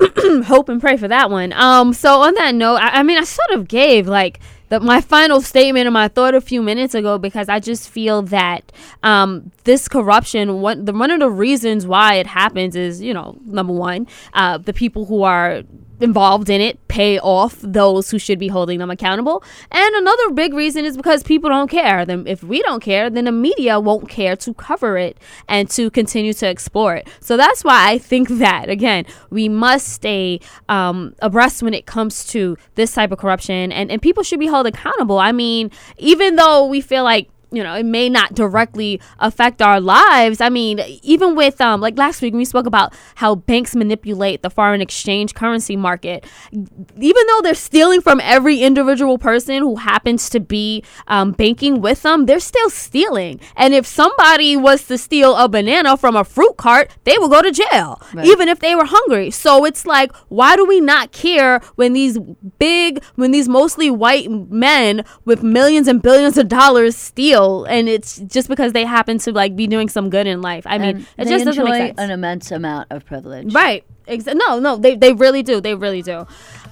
hope 0.44 0.68
and 0.68 0.80
pray 0.80 0.96
for 0.96 1.08
that 1.08 1.30
one. 1.30 1.52
Um, 1.52 1.92
so 1.92 2.20
on 2.20 2.34
that 2.34 2.54
note, 2.54 2.76
I, 2.76 3.00
I 3.00 3.02
mean, 3.02 3.18
I 3.18 3.24
sort 3.24 3.50
of 3.50 3.66
gave 3.66 4.06
like 4.06 4.38
the, 4.68 4.80
my 4.80 5.00
final 5.00 5.40
statement 5.40 5.86
and 5.86 5.94
my 5.94 6.08
thought 6.08 6.34
a 6.34 6.40
few 6.40 6.62
minutes 6.62 6.94
ago 6.94 7.18
because 7.18 7.48
I 7.48 7.58
just 7.58 7.88
feel 7.88 8.22
that 8.22 8.70
um, 9.02 9.50
this 9.64 9.88
corruption, 9.88 10.60
one 10.60 10.84
the 10.84 10.92
one 10.92 11.10
of 11.10 11.20
the 11.20 11.30
reasons 11.30 11.86
why 11.86 12.14
it 12.14 12.26
happens 12.26 12.76
is 12.76 13.02
you 13.02 13.12
know 13.14 13.36
number 13.44 13.72
one, 13.72 14.06
uh, 14.34 14.58
the 14.58 14.72
people 14.72 15.06
who 15.06 15.22
are 15.22 15.62
involved 16.00 16.48
in 16.50 16.60
it 16.60 16.86
pay 16.88 17.18
off 17.18 17.58
those 17.62 18.10
who 18.10 18.18
should 18.18 18.38
be 18.38 18.48
holding 18.48 18.78
them 18.78 18.90
accountable. 18.90 19.42
And 19.70 19.94
another 19.94 20.30
big 20.30 20.54
reason 20.54 20.84
is 20.84 20.96
because 20.96 21.22
people 21.22 21.50
don't 21.50 21.68
care. 21.68 22.04
Then 22.04 22.26
if 22.26 22.42
we 22.42 22.62
don't 22.62 22.80
care, 22.80 23.10
then 23.10 23.24
the 23.24 23.32
media 23.32 23.78
won't 23.80 24.08
care 24.08 24.36
to 24.36 24.54
cover 24.54 24.96
it 24.96 25.18
and 25.48 25.68
to 25.70 25.90
continue 25.90 26.32
to 26.34 26.48
explore 26.48 26.96
it. 26.96 27.08
So 27.20 27.36
that's 27.36 27.64
why 27.64 27.90
I 27.90 27.98
think 27.98 28.28
that 28.38 28.68
again, 28.68 29.04
we 29.30 29.48
must 29.48 29.88
stay 29.88 30.40
um, 30.68 31.14
abreast 31.20 31.62
when 31.62 31.74
it 31.74 31.86
comes 31.86 32.24
to 32.28 32.56
this 32.74 32.92
type 32.92 33.12
of 33.12 33.18
corruption 33.18 33.72
and, 33.72 33.90
and 33.90 34.00
people 34.00 34.22
should 34.22 34.40
be 34.40 34.46
held 34.46 34.66
accountable. 34.66 35.18
I 35.18 35.32
mean, 35.32 35.70
even 35.98 36.36
though 36.36 36.66
we 36.66 36.80
feel 36.80 37.04
like 37.04 37.30
you 37.50 37.62
know, 37.62 37.74
it 37.74 37.86
may 37.86 38.08
not 38.08 38.34
directly 38.34 39.00
affect 39.18 39.62
our 39.62 39.80
lives. 39.80 40.40
I 40.40 40.50
mean, 40.50 40.80
even 41.02 41.34
with 41.34 41.60
um, 41.60 41.80
like 41.80 41.96
last 41.96 42.20
week 42.20 42.34
we 42.34 42.44
spoke 42.44 42.66
about 42.66 42.92
how 43.16 43.36
banks 43.36 43.74
manipulate 43.74 44.42
the 44.42 44.50
foreign 44.50 44.80
exchange 44.80 45.34
currency 45.34 45.74
market, 45.76 46.26
even 46.52 47.26
though 47.26 47.40
they're 47.42 47.54
stealing 47.54 48.00
from 48.02 48.20
every 48.20 48.60
individual 48.60 49.16
person 49.16 49.62
who 49.62 49.76
happens 49.76 50.28
to 50.30 50.40
be 50.40 50.84
um, 51.06 51.32
banking 51.32 51.80
with 51.80 52.02
them, 52.02 52.26
they're 52.26 52.40
still 52.40 52.68
stealing. 52.68 53.40
And 53.56 53.72
if 53.72 53.86
somebody 53.86 54.56
was 54.56 54.84
to 54.88 54.98
steal 54.98 55.34
a 55.36 55.48
banana 55.48 55.96
from 55.96 56.16
a 56.16 56.24
fruit 56.24 56.56
cart, 56.58 56.90
they 57.04 57.16
will 57.16 57.28
go 57.28 57.40
to 57.40 57.50
jail, 57.50 58.00
even 58.24 58.48
if 58.48 58.58
they 58.58 58.74
were 58.74 58.84
hungry. 58.84 59.30
So 59.30 59.64
it's 59.64 59.86
like, 59.86 60.14
why 60.28 60.56
do 60.56 60.66
we 60.66 60.80
not 60.80 61.12
care 61.12 61.60
when 61.76 61.94
these 61.94 62.18
big, 62.58 63.02
when 63.14 63.30
these 63.30 63.48
mostly 63.48 63.90
white 63.90 64.30
men 64.30 65.04
with 65.24 65.42
millions 65.42 65.88
and 65.88 66.02
billions 66.02 66.36
of 66.36 66.48
dollars 66.48 66.94
steal? 66.94 67.37
Feel 67.38 67.64
and 67.64 67.88
it's 67.88 68.18
just 68.18 68.48
because 68.48 68.72
they 68.72 68.84
happen 68.84 69.18
to 69.18 69.32
like 69.32 69.56
be 69.56 69.66
doing 69.66 69.88
some 69.88 70.10
good 70.10 70.26
in 70.26 70.42
life. 70.42 70.64
I 70.66 70.78
mean, 70.78 71.06
And 71.16 71.28
it 71.28 71.30
just 71.30 71.44
doesn't 71.44 71.64
make 71.64 71.88
sense. 71.88 71.98
an 71.98 72.10
immense 72.10 72.50
amount 72.50 72.88
of 72.90 73.04
privilege. 73.04 73.54
Right. 73.54 73.84
Ex- 74.06 74.24
no, 74.24 74.58
no, 74.58 74.76
they, 74.76 74.96
they 74.96 75.12
really 75.12 75.42
do. 75.42 75.60
They 75.60 75.74
really 75.74 76.00
do. 76.00 76.26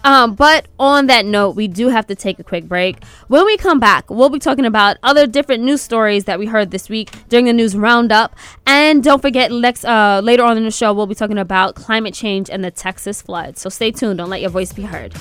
Um, 0.05 0.35
but 0.35 0.67
on 0.79 1.07
that 1.09 1.27
note, 1.27 1.51
we 1.57 1.69
do 1.69 1.89
have 1.89 2.07
to 2.07 2.15
take 2.15 2.39
a 2.39 2.45
quick 2.45 2.65
break. 2.65 3.05
When 3.29 3.45
we 3.45 3.57
come 3.59 3.79
back, 3.79 4.09
we'll 4.09 4.31
be 4.31 4.39
talking 4.39 4.65
about 4.65 4.97
other 5.03 5.27
different 5.27 5.63
news 5.63 5.83
stories 5.83 6.25
that 6.25 6.39
we 6.39 6.47
heard 6.47 6.71
this 6.71 6.89
week 6.89 7.11
during 7.29 7.45
the 7.45 7.53
news 7.53 7.77
roundup. 7.77 8.35
And 8.67 9.03
don't 9.05 9.21
forget, 9.21 9.51
next 9.53 9.85
uh, 9.85 10.21
later 10.25 10.45
on 10.45 10.57
in 10.57 10.65
the 10.65 10.71
show, 10.71 10.95
we'll 10.95 11.07
be 11.07 11.15
talking 11.15 11.39
about 11.39 11.75
climate 11.75 12.15
change 12.15 12.49
and 12.49 12.65
the 12.65 12.71
Texas 12.71 13.21
flood. 13.21 13.59
So 13.59 13.69
stay 13.69 13.91
tuned. 13.91 14.19
Don't 14.19 14.31
let 14.31 14.41
your 14.41 14.51
voice 14.51 14.73
be 14.73 14.83
heard. 14.83 15.13